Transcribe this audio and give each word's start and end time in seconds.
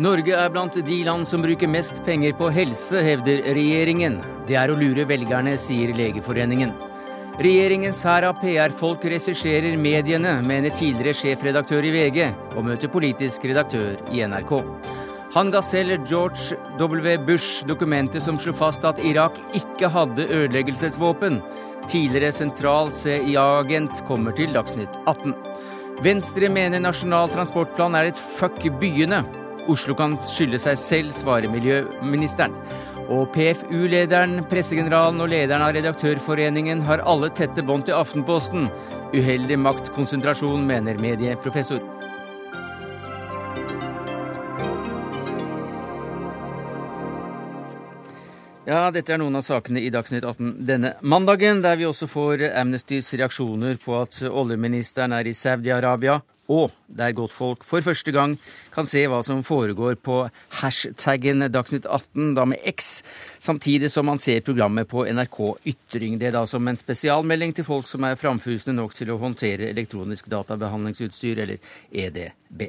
Norge 0.00 0.32
er 0.32 0.48
blant 0.48 0.72
de 0.72 0.98
land 1.04 1.28
som 1.28 1.42
bruker 1.44 1.68
mest 1.68 1.98
penger 2.06 2.32
på 2.38 2.46
helse, 2.54 3.02
hevder 3.04 3.42
regjeringen. 3.52 4.14
Det 4.48 4.56
er 4.56 4.72
å 4.72 4.78
lure 4.78 5.04
velgerne, 5.04 5.58
sier 5.60 5.92
Legeforeningen. 5.92 6.72
Regjeringens 7.40 8.00
hær 8.08 8.24
av 8.30 8.40
PR-folk 8.40 9.04
regisserer 9.12 9.76
mediene, 9.76 10.38
mener 10.40 10.72
tidligere 10.72 11.12
sjefredaktør 11.16 11.84
i 11.84 11.92
VG, 11.92 12.18
og 12.56 12.64
møter 12.70 12.88
politisk 12.92 13.44
redaktør 13.50 14.00
i 14.12 14.24
NRK. 14.24 14.56
Han 15.36 15.52
ga 15.52 15.60
selv 15.62 16.08
George 16.08 16.56
W. 16.80 17.16
Bush 17.28 17.66
dokumentet 17.68 18.24
som 18.24 18.40
slo 18.40 18.56
fast 18.56 18.84
at 18.88 18.98
Irak 19.04 19.36
ikke 19.54 19.92
hadde 19.92 20.26
ødeleggelsesvåpen. 20.26 21.42
Tidligere 21.90 22.30
sentral 22.30 22.92
CIA-agent 22.94 24.04
kommer 24.06 24.34
til 24.38 24.52
Dagsnytt 24.54 24.94
18. 25.10 25.32
Venstre 26.04 26.46
mener 26.52 26.78
Nasjonal 26.78 27.32
transportplan 27.32 27.96
er 27.98 28.12
et 28.12 28.20
fuck 28.38 28.62
byene. 28.78 29.24
Oslo 29.70 29.96
kan 29.98 30.14
skylde 30.30 30.60
seg 30.62 30.78
selv, 30.78 31.10
svarer 31.10 31.50
miljøministeren. 31.50 32.54
Og 33.10 33.26
PFU-lederen, 33.34 34.44
pressegeneralen 34.52 35.18
og 35.24 35.32
lederen 35.32 35.66
av 35.66 35.74
Redaktørforeningen 35.74 36.86
har 36.86 37.02
alle 37.10 37.32
tette 37.34 37.66
bånd 37.66 37.88
til 37.88 37.98
Aftenposten. 37.98 38.70
Uheldig 39.10 39.58
maktkonsentrasjon, 39.58 40.62
mener 40.70 41.00
medieprofessor. 41.02 41.82
Ja, 48.70 48.84
dette 48.94 49.10
er 49.10 49.18
noen 49.18 49.34
av 49.34 49.42
sakene 49.42 49.80
i 49.82 49.88
Dagsnytt 49.90 50.22
18 50.22 50.50
denne 50.62 50.92
mandagen, 51.02 51.58
der 51.64 51.74
vi 51.80 51.88
også 51.88 52.06
får 52.06 52.44
Amnestys 52.60 53.08
reaksjoner 53.18 53.80
på 53.82 53.96
at 53.98 54.20
oljeministeren 54.30 55.16
er 55.16 55.26
i 55.26 55.32
Saudi-Arabia 55.34 56.20
og 56.50 56.70
der 56.86 57.14
godtfolk 57.14 57.62
for 57.66 57.82
første 57.82 58.14
gang 58.14 58.36
kan 58.74 58.86
se 58.90 59.02
hva 59.10 59.20
som 59.26 59.42
foregår 59.46 59.96
på 60.02 60.20
hashtaggen 60.60 61.46
Dagsnytt 61.50 61.86
18, 61.86 62.32
da 62.38 62.46
med 62.50 62.62
X, 62.70 63.02
samtidig 63.42 63.90
som 63.90 64.06
man 64.06 64.22
ser 64.22 64.42
programmet 64.46 64.86
på 64.90 65.02
NRK 65.06 65.38
Ytring. 65.72 66.18
Det 66.18 66.30
er 66.30 66.38
da 66.38 66.44
som 66.50 66.66
en 66.66 66.78
spesialmelding 66.78 67.54
til 67.54 67.66
folk 67.66 67.90
som 67.90 68.06
er 68.06 68.18
framfusende 68.18 68.78
nok 68.78 68.94
til 68.98 69.10
å 69.14 69.18
håndtere 69.22 69.70
elektronisk 69.70 70.30
databehandlingsutstyr, 70.30 71.42
eller 71.46 71.74
EDB. 71.90 72.66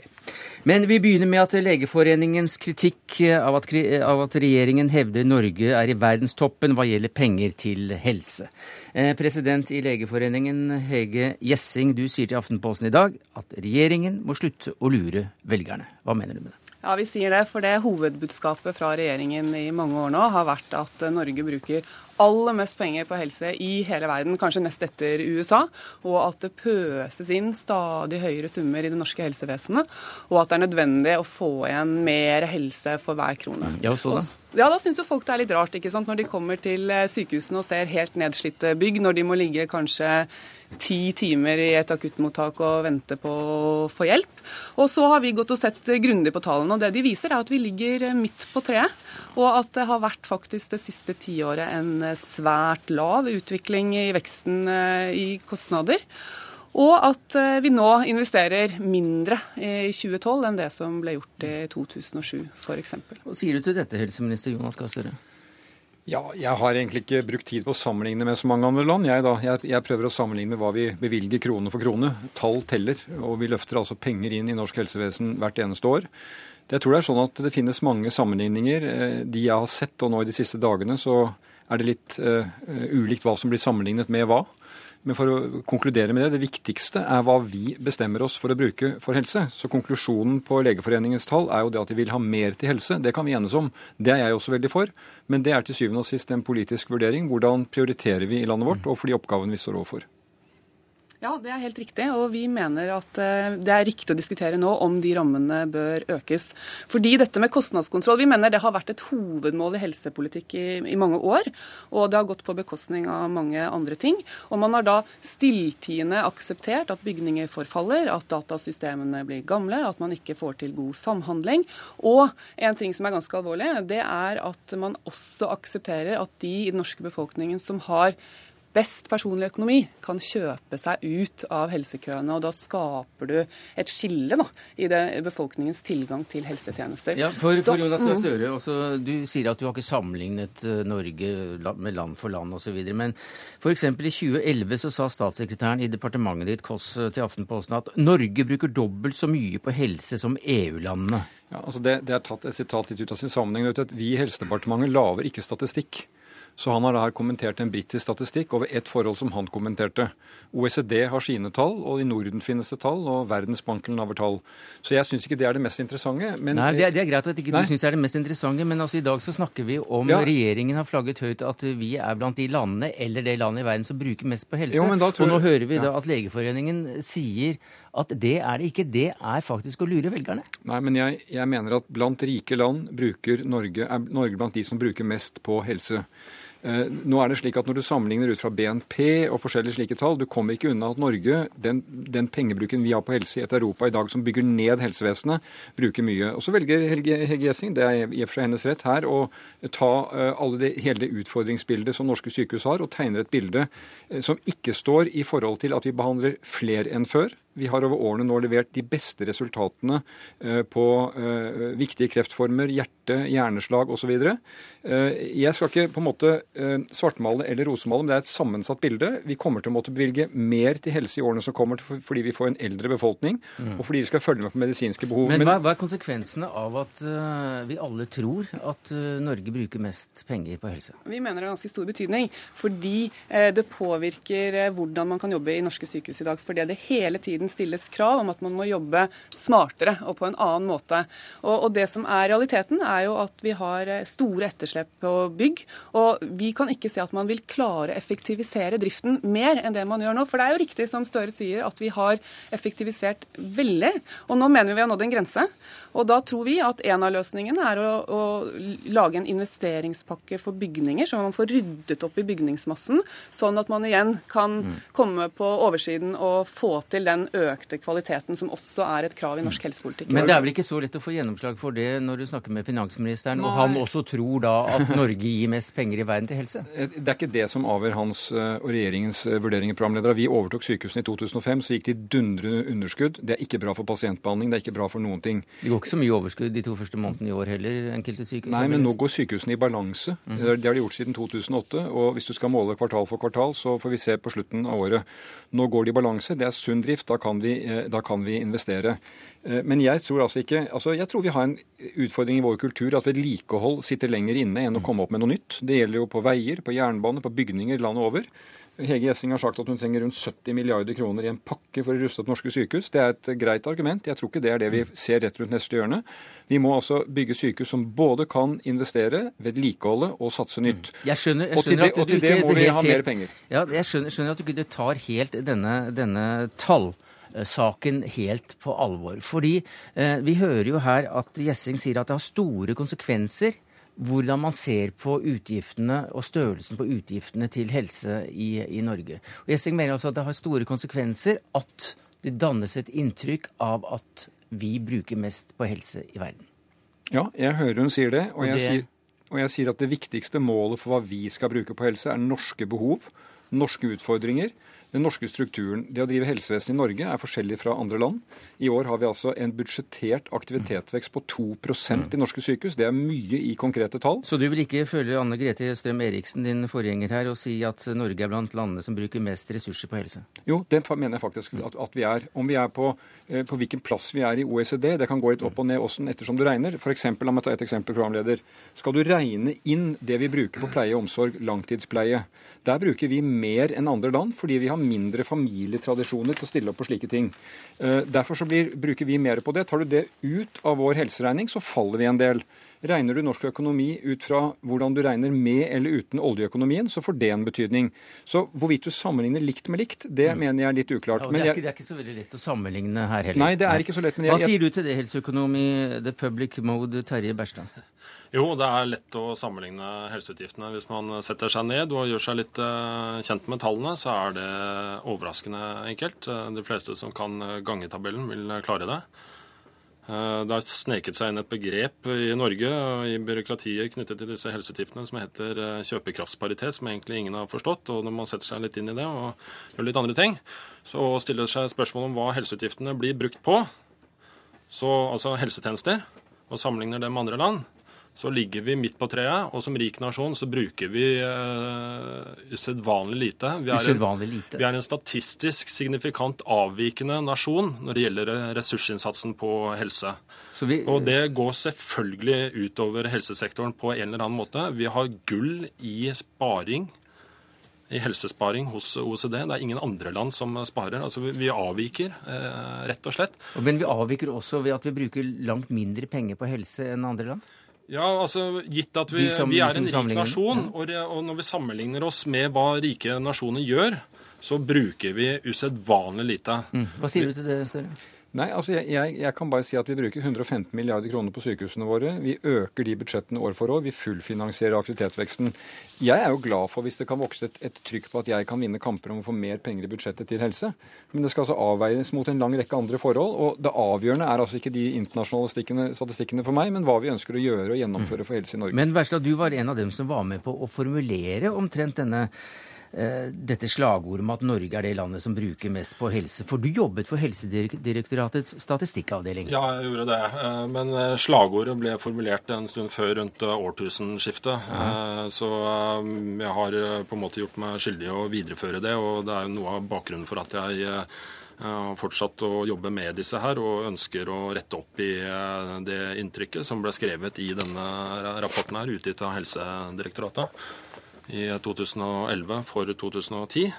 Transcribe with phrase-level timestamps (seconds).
[0.64, 3.66] Men vi begynner med at Legeforeningens kritikk av at,
[4.06, 8.46] av at regjeringen hevder Norge er i verdenstoppen hva gjelder penger til helse.
[8.94, 14.38] Eh, president i Legeforeningen, Hege Gjessing, du sier til Aftenposten i dag at regjeringen må
[14.38, 15.90] slutte å lure velgerne.
[16.06, 16.78] Hva mener du med det?
[16.82, 20.78] Ja, vi sier det, for det hovedbudskapet fra regjeringen i mange år nå har vært
[20.78, 21.90] at Norge bruker
[22.22, 25.64] aller mest penger på helse i hele verden, kanskje nest etter USA,
[26.06, 29.90] og at det pøses inn stadig høyere summer i det norske helsevesenet,
[30.30, 33.76] og at det er nødvendig å få igjen mer helse for hver krone.
[33.84, 34.30] Ja, så da.
[34.52, 36.10] Ja, da syns jo folk det er litt rart ikke sant?
[36.12, 39.64] når de kommer til eh, sykehusene og ser helt nedslitte bygg, når de må ligge
[39.72, 40.26] kanskje
[40.82, 44.44] ti timer i et akuttmottak og vente på å få hjelp.
[44.76, 47.46] Og så har vi gått og sett grundig på tallene, og det de viser er
[47.46, 48.92] at vi ligger midt på treet.
[49.40, 54.64] Og at det har vært faktisk det siste tiåret en svært lav utvikling i veksten
[54.72, 56.04] eh, i kostnader.
[56.82, 61.56] Og at eh, vi nå investerer mindre i 2012 enn det som ble gjort i
[61.72, 62.96] 2007 f.eks.
[63.26, 65.14] Hva sier du til dette, helseminister Jonas Gahr Støre?
[66.10, 69.06] Ja, jeg har egentlig ikke brukt tid på å sammenligne med så mange andre land.
[69.06, 72.10] Jeg, da, jeg, jeg, prøver å sammenligne med hva vi bevilger krone for krone.
[72.38, 76.08] Tall teller, og vi løfter altså penger inn i norsk helsevesen hvert eneste år.
[76.70, 78.88] Jeg tror det er sånn at det finnes mange sammenligninger.
[78.88, 81.24] Eh, de jeg har sett, og nå i de siste dagene, så
[81.72, 82.44] er det litt uh,
[82.92, 84.42] ulikt hva som blir sammenlignet med hva.
[85.08, 88.58] Men for å konkludere med det, det viktigste er hva vi bestemmer oss for å
[88.60, 89.48] bruke for helse.
[89.56, 93.00] Så konklusjonen på Legeforeningens tall er jo det at de vil ha mer til helse.
[93.02, 93.72] Det kan vi enes om.
[93.98, 94.94] Det er jeg også veldig for.
[95.32, 97.32] Men det er til syvende og sist en politisk vurdering.
[97.32, 100.06] Hvordan prioriterer vi i landet vårt, og for de oppgavene vi står overfor.
[101.22, 102.08] Ja, det er helt riktig.
[102.18, 106.08] Og vi mener at eh, det er riktig å diskutere nå om de rammene bør
[106.16, 106.48] økes.
[106.90, 110.98] Fordi dette med kostnadskontroll, vi mener det har vært et hovedmål i helsepolitikk i, i
[110.98, 111.52] mange år.
[111.94, 114.18] Og det har gått på bekostning av mange andre ting.
[114.50, 120.18] Og man har da stilltiende akseptert at bygninger forfaller, at datasystemene blir gamle, at man
[120.18, 121.70] ikke får til god samhandling.
[122.02, 126.56] Og en ting som er ganske alvorlig, det er at man også aksepterer at de
[126.64, 128.18] i den norske befolkningen som har
[128.76, 132.36] best personlig økonomi kan kjøpe seg ut av helsekøene.
[132.36, 134.48] og Da skaper du et skille da,
[134.78, 137.20] i det, befolkningens tilgang til helsetjenester.
[137.20, 138.22] Ja, for, for Jonas Gahr mm.
[138.22, 141.34] Støre, også, Du sier at du har ikke sammenlignet eh, Norge
[141.76, 142.80] med land for land osv.
[142.96, 143.16] Men
[143.60, 143.86] f.eks.
[143.90, 149.18] i 2011 så sa statssekretæren i departementet ditt Kåss til Aftenposten at Norge bruker dobbelt
[149.18, 151.24] så mye på helse som EU-landene.
[151.52, 153.74] Ja, altså det, det, er tatt et sitat litt ut av sin sammenheng.
[153.92, 156.06] Vi i Helsedepartementet lager ikke statistikk.
[156.62, 160.12] Så han har her kommentert en britisk statistikk over ett forhold som han kommenterte.
[160.54, 164.38] OECD har sine tall, og i Norden finnes det tall, og Verdensbanken har tall.
[164.86, 166.36] Så jeg syns ikke det er det mest interessante.
[166.38, 167.64] Men, Nei, det er, det er, greit at ikke nei.
[167.66, 170.12] du syns det er det mest interessante, men altså i dag så snakker vi om
[170.14, 170.20] ja.
[170.28, 173.88] regjeringen har flagget høyt at vi er blant de landene, eller det landet i verden
[173.88, 174.78] som bruker mest på helse.
[174.78, 177.58] Jo, og nå hører vi da at Legeforeningen sier
[177.98, 178.86] at det er det ikke.
[178.88, 180.46] Det er faktisk å lure velgerne.
[180.70, 184.64] Nei, men jeg, jeg mener at blant rike land bruker Norge, er Norge blant de
[184.68, 186.06] som bruker mest på helse.
[186.62, 189.98] Eh, nå er det slik at Når du sammenligner ut fra BNP og forskjellige slike
[189.98, 193.44] tall, du kommer ikke unna at Norge, den, den pengebruken vi har på helse i
[193.46, 195.42] et Europa i dag som bygger ned helsevesenet,
[195.80, 196.36] bruker mye.
[196.36, 199.30] Og Så velger Helge, Helge det er i og for seg hennes rett her, å
[199.74, 203.66] ta uh, alle det, hele det utfordringsbildet som norske sykehus har, og tegner et bilde
[203.66, 207.84] uh, som ikke står i forhold til at vi behandler flere enn før Vi har
[207.84, 210.00] over årene nå levert de beste resultatene
[210.40, 214.12] eh, på eh, viktige kreftformer, hjerte, hjerneslag osv.
[214.82, 216.30] Jeg skal ikke på en måte
[216.96, 219.10] svartmale eller rosemale, men det er et sammensatt bilde.
[219.28, 222.34] Vi kommer til å måtte bevilge mer til helse i årene som kommer, fordi vi
[222.34, 223.76] får en eldre befolkning, mm.
[223.76, 225.34] og fordi vi skal følge med på medisinske behov.
[225.34, 227.02] Men hva, hva er konsekvensene av at
[227.70, 230.96] vi alle tror at Norge bruker mest penger på helse?
[231.04, 235.62] Vi mener det har ganske stor betydning, fordi det påvirker hvordan man kan jobbe i
[235.66, 236.40] norske sykehus i dag.
[236.40, 240.36] fordi det hele tiden stilles krav om at man må jobbe smartere og på en
[240.36, 241.04] annen måte.
[241.42, 245.14] Og, og det som er realiteten, er jo at vi har eh, store etterslep på
[245.40, 245.64] bygg.
[245.98, 250.04] Og vi kan ikke se at man vil klare effektivisere driften mer enn det man
[250.04, 250.28] gjør nå.
[250.28, 252.20] For det er jo riktig som Støre sier, at vi har
[252.54, 253.94] effektivisert veldig.
[254.30, 255.44] Og nå mener vi vi har nådd en grense.
[255.98, 258.22] Og da tror vi at en av løsningene er å, å,
[258.92, 263.02] lage en investeringspakke for bygninger, så man får ryddet opp i bygningsmassen,
[263.34, 264.78] sånn at man igjen kan mm.
[264.96, 269.46] komme på oversiden og få til den økte kvaliteten som også er et krav i
[269.46, 270.14] norsk helsepolitikk.
[270.16, 272.56] Men det er vel ikke så lett å få gjennomslag for det når du snakker
[272.56, 273.50] med finansministeren, Nei.
[273.50, 276.66] og han også tror da at Norge gir mest penger i verden til helse?
[276.72, 280.16] Eh, det er ikke det som avgjør hans eh, og regjeringens eh, vurderinger, programledere.
[280.16, 283.20] Vi overtok sykehusene i 2005, så gikk de dundrende underskudd.
[283.20, 285.42] Det er ikke bra for pasientbehandling, det er ikke bra for noen ting.
[285.60, 288.54] Det går ikke så mye overskudd de to første månedene i år heller, enkelte sykehus?
[288.54, 290.16] Nei, men nå går sykehusene i balanse.
[290.30, 290.38] Mm.
[290.62, 291.84] Det har de gjort siden 2008.
[291.90, 294.86] Og hvis du skal måle kvartal for kvartal, så får vi se på slutten av
[294.86, 295.12] året.
[295.58, 296.38] Nå går de i balanse.
[296.40, 297.10] Det er sunn drift.
[297.12, 298.98] Da kan vi, eh, da kan vi investere.
[299.44, 301.58] Eh, men jeg tror altså ikke altså Jeg tror vi har en
[301.98, 304.86] utfordring i vår kultur at vedlikehold sitter lenger inne enn å mhm.
[304.86, 305.60] komme opp med noe nytt.
[305.62, 308.28] Det gjelder jo på veier, på jernbane, på bygninger landet over.
[308.80, 311.94] Hege Gjessing har sagt at hun trenger rundt 70 milliarder kroner i en pakke for
[311.94, 312.90] å ruste opp norske sykehus.
[312.94, 314.08] Det er et greit argument.
[314.08, 316.02] Jeg tror ikke det er det vi ser rett rundt neste hjørne.
[316.52, 320.94] Vi må altså bygge sykehus som både kan investere, vedlikeholde og satse nytt.
[320.94, 321.02] Mm.
[321.12, 323.34] Jeg skjønner, jeg skjønner og, til det, og til det må vi ha mer penger.
[323.52, 326.28] Ja, jeg skjønner, skjønner at du ikke tar helt denne, denne
[326.62, 329.20] tallsaken helt på alvor.
[329.26, 333.60] Fordi eh, vi hører jo her at Gjessing sier at det har store konsekvenser
[334.02, 339.20] hvordan man ser på utgiftene og størrelsen på utgiftene til helse i, i Norge.
[339.46, 341.92] Og jeg mener altså at det har store konsekvenser at
[342.26, 346.48] det dannes et inntrykk av at vi bruker mest på helse i verden.
[347.12, 348.26] Ja, jeg hører hun sier det.
[348.34, 348.66] Og, og jeg, det...
[348.66, 348.88] Sier,
[349.32, 352.22] og jeg sier at det viktigste målet for hva vi skal bruke på helse, er
[352.22, 353.06] norske behov,
[353.52, 354.54] norske utfordringer
[354.92, 355.86] den norske strukturen.
[355.90, 358.20] Det å drive helsevesen i Norge er forskjellig fra andre land.
[358.60, 362.76] I år har vi altså en budsjettert aktivitetsvekst på 2% i norske sykehus.
[362.80, 364.22] Det er mye i konkrete tall.
[364.28, 367.86] Så du vil ikke følge Anne Grete Strøm Eriksen, din forgjenger her, og si at
[367.96, 370.26] Norge er blant landene som bruker mest ressurser på helse?
[370.50, 372.28] Jo, det mener jeg faktisk at, at vi er.
[372.36, 372.92] Om vi er på,
[373.30, 375.80] eh, på, hvilken plass vi er i OECD, det kan gå litt opp og ned
[375.80, 376.76] også ettersom du regner.
[376.82, 378.42] For eksempel, La meg ta et eksempel, programleder.
[378.76, 382.26] Skal du regne inn det vi bruker på pleie og omsorg, langtidspleie,
[382.68, 386.74] der bruker vi mer enn andre land fordi vi har mindre familietradisjoner til å stille
[386.74, 387.30] opp på slike ting.
[387.80, 389.68] Eh, derfor så blir, bruker vi mer på det.
[389.70, 392.44] Tar du det ut av vår helseregning, så faller vi en del.
[392.82, 397.18] Regner du norsk økonomi ut fra hvordan du regner med eller uten oljeøkonomien, så får
[397.22, 397.92] det en betydning.
[398.26, 400.42] Så hvorvidt du sammenligner likt med likt, det mm.
[400.42, 401.28] mener jeg er litt uklart.
[401.28, 403.44] Ja, det, er ikke, det, er ikke, så veldig lett å sammenligne her heller.
[403.44, 404.18] Nei, det er ikke så lett.
[404.18, 405.68] Jeg, Hva sier du til det, helseøkonom i
[406.02, 407.70] The Public Mode, Terje Berstad?
[408.32, 410.70] Jo, det er lett å sammenligne helseutgiftene.
[410.72, 414.38] Hvis man setter seg ned og gjør seg litt uh, kjent med tallene, så er
[414.38, 414.46] det
[415.12, 415.60] overraskende
[415.92, 416.30] enkelt.
[416.32, 417.36] Eh, de fleste som kan
[417.68, 419.02] gangetabellen, vil klare det.
[420.10, 422.72] Uh, det har sneket seg inn et begrep i Norge
[423.08, 427.92] i byråkratiet knyttet til disse helseutgiftene som heter kjøpekraftsparitet, som egentlig ingen har forstått.
[427.94, 430.40] Og når man setter seg litt inn i det og gjør litt andre ting,
[430.88, 433.62] så stiller seg spørsmål om hva helseutgiftene blir brukt på,
[434.72, 436.02] så, altså helsetjenester,
[436.52, 437.64] og sammenligner det med andre land,
[438.14, 443.20] så ligger vi midt på treet, og som rik nasjon så bruker vi uh, usedvanlig
[443.22, 443.54] lite.
[443.64, 444.60] Vi er, usedvanlig lite.
[444.60, 450.16] vi er en statistisk signifikant avvikende nasjon når det gjelder ressursinnsatsen på helse.
[450.62, 454.68] Vi, og det går selvfølgelig utover helsesektoren på en eller annen måte.
[454.76, 456.92] Vi har gull i sparing
[457.92, 459.36] i helsesparing hos OECD.
[459.36, 461.02] Det er ingen andre land som sparer.
[461.04, 463.36] Altså Vi avviker, eh, rett og slett.
[463.60, 467.34] Men vi avviker også ved at vi bruker langt mindre penger på helse enn andre
[467.34, 467.50] land?
[467.92, 472.06] Ja, altså Gitt at vi, vi er en rik nasjon, og, og når vi sammenligner
[472.08, 473.98] oss med hva rike nasjoner gjør,
[474.42, 476.62] så bruker vi usedvanlig lite.
[476.72, 476.88] Mm.
[477.02, 477.92] Hva sier du til det, Støre?
[478.32, 481.42] Nei, altså jeg, jeg, jeg, kan bare si at vi bruker 115 milliarder kroner på
[481.44, 482.14] sykehusene våre.
[482.24, 483.82] Vi øker de budsjettene år for år.
[483.84, 485.52] Vi fullfinansierer aktivitetsveksten.
[486.00, 488.48] Jeg er jo glad for hvis det kan vokse et, et, trykk på at jeg
[488.48, 490.72] kan vinne kamper om å få mer penger i budsjettet til helse.
[491.12, 493.36] Men det skal altså avveies mot en lang rekke andre forhold.
[493.36, 497.36] Og det avgjørende er altså ikke de internasjonale statistikkene for meg, men hva vi ønsker
[497.36, 498.80] å gjøre og gjennomføre for helse i Norge.
[498.80, 502.30] Men Bersla, du var en av dem som var med på å formulere omtrent denne
[502.92, 506.44] dette slagordet om at Norge er det landet som bruker mest på helse.
[506.50, 509.48] For du jobbet for Helsedirektoratets statistikkavdeling?
[509.54, 510.20] Ja, jeg gjorde det.
[510.74, 514.72] Men slagordet ble formulert en stund før rundt årtusenskiftet.
[514.72, 515.28] Ja.
[515.32, 515.50] Så
[516.42, 519.54] jeg har på en måte gjort meg skyldig i å videreføre det, og det er
[519.56, 524.30] noe av bakgrunnen for at jeg har fortsatt å jobbe med disse her, og ønsker
[524.32, 527.86] å rette opp i eh, det inntrykket som ble skrevet i denne
[528.42, 530.66] rapporten her, utgitt av Helsedirektoratet
[531.30, 533.72] i 2011 for 2010.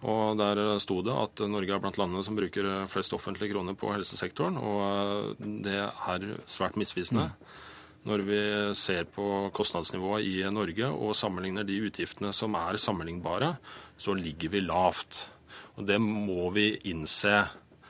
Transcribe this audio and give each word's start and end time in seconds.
Og 0.00 0.38
Der 0.40 0.78
sto 0.80 1.02
det 1.04 1.12
at 1.12 1.42
Norge 1.44 1.74
er 1.74 1.82
blant 1.82 1.98
landene 2.00 2.24
som 2.24 2.36
bruker 2.38 2.86
flest 2.88 3.12
offentlige 3.12 3.52
kroner 3.52 3.76
på 3.76 3.92
helsesektoren. 3.92 4.56
Og 4.56 4.78
eh, 4.86 5.50
det 5.66 5.76
er 5.84 6.30
svært 6.48 6.78
misvisende. 6.80 7.28
Mm. 7.28 7.66
Når 8.08 8.22
vi 8.24 8.40
ser 8.80 9.04
på 9.12 9.50
kostnadsnivået 9.52 10.24
i 10.24 10.38
Norge 10.48 10.88
og 10.88 11.12
sammenligner 11.18 11.66
de 11.68 11.82
utgiftene 11.84 12.32
som 12.32 12.56
er 12.56 12.80
sammenlignbare, 12.80 13.58
så 14.00 14.14
ligger 14.16 14.54
vi 14.54 14.62
lavt. 14.64 15.26
Og 15.76 15.84
det 15.84 15.98
må 16.00 16.48
vi 16.54 16.72
innse. 16.88 17.42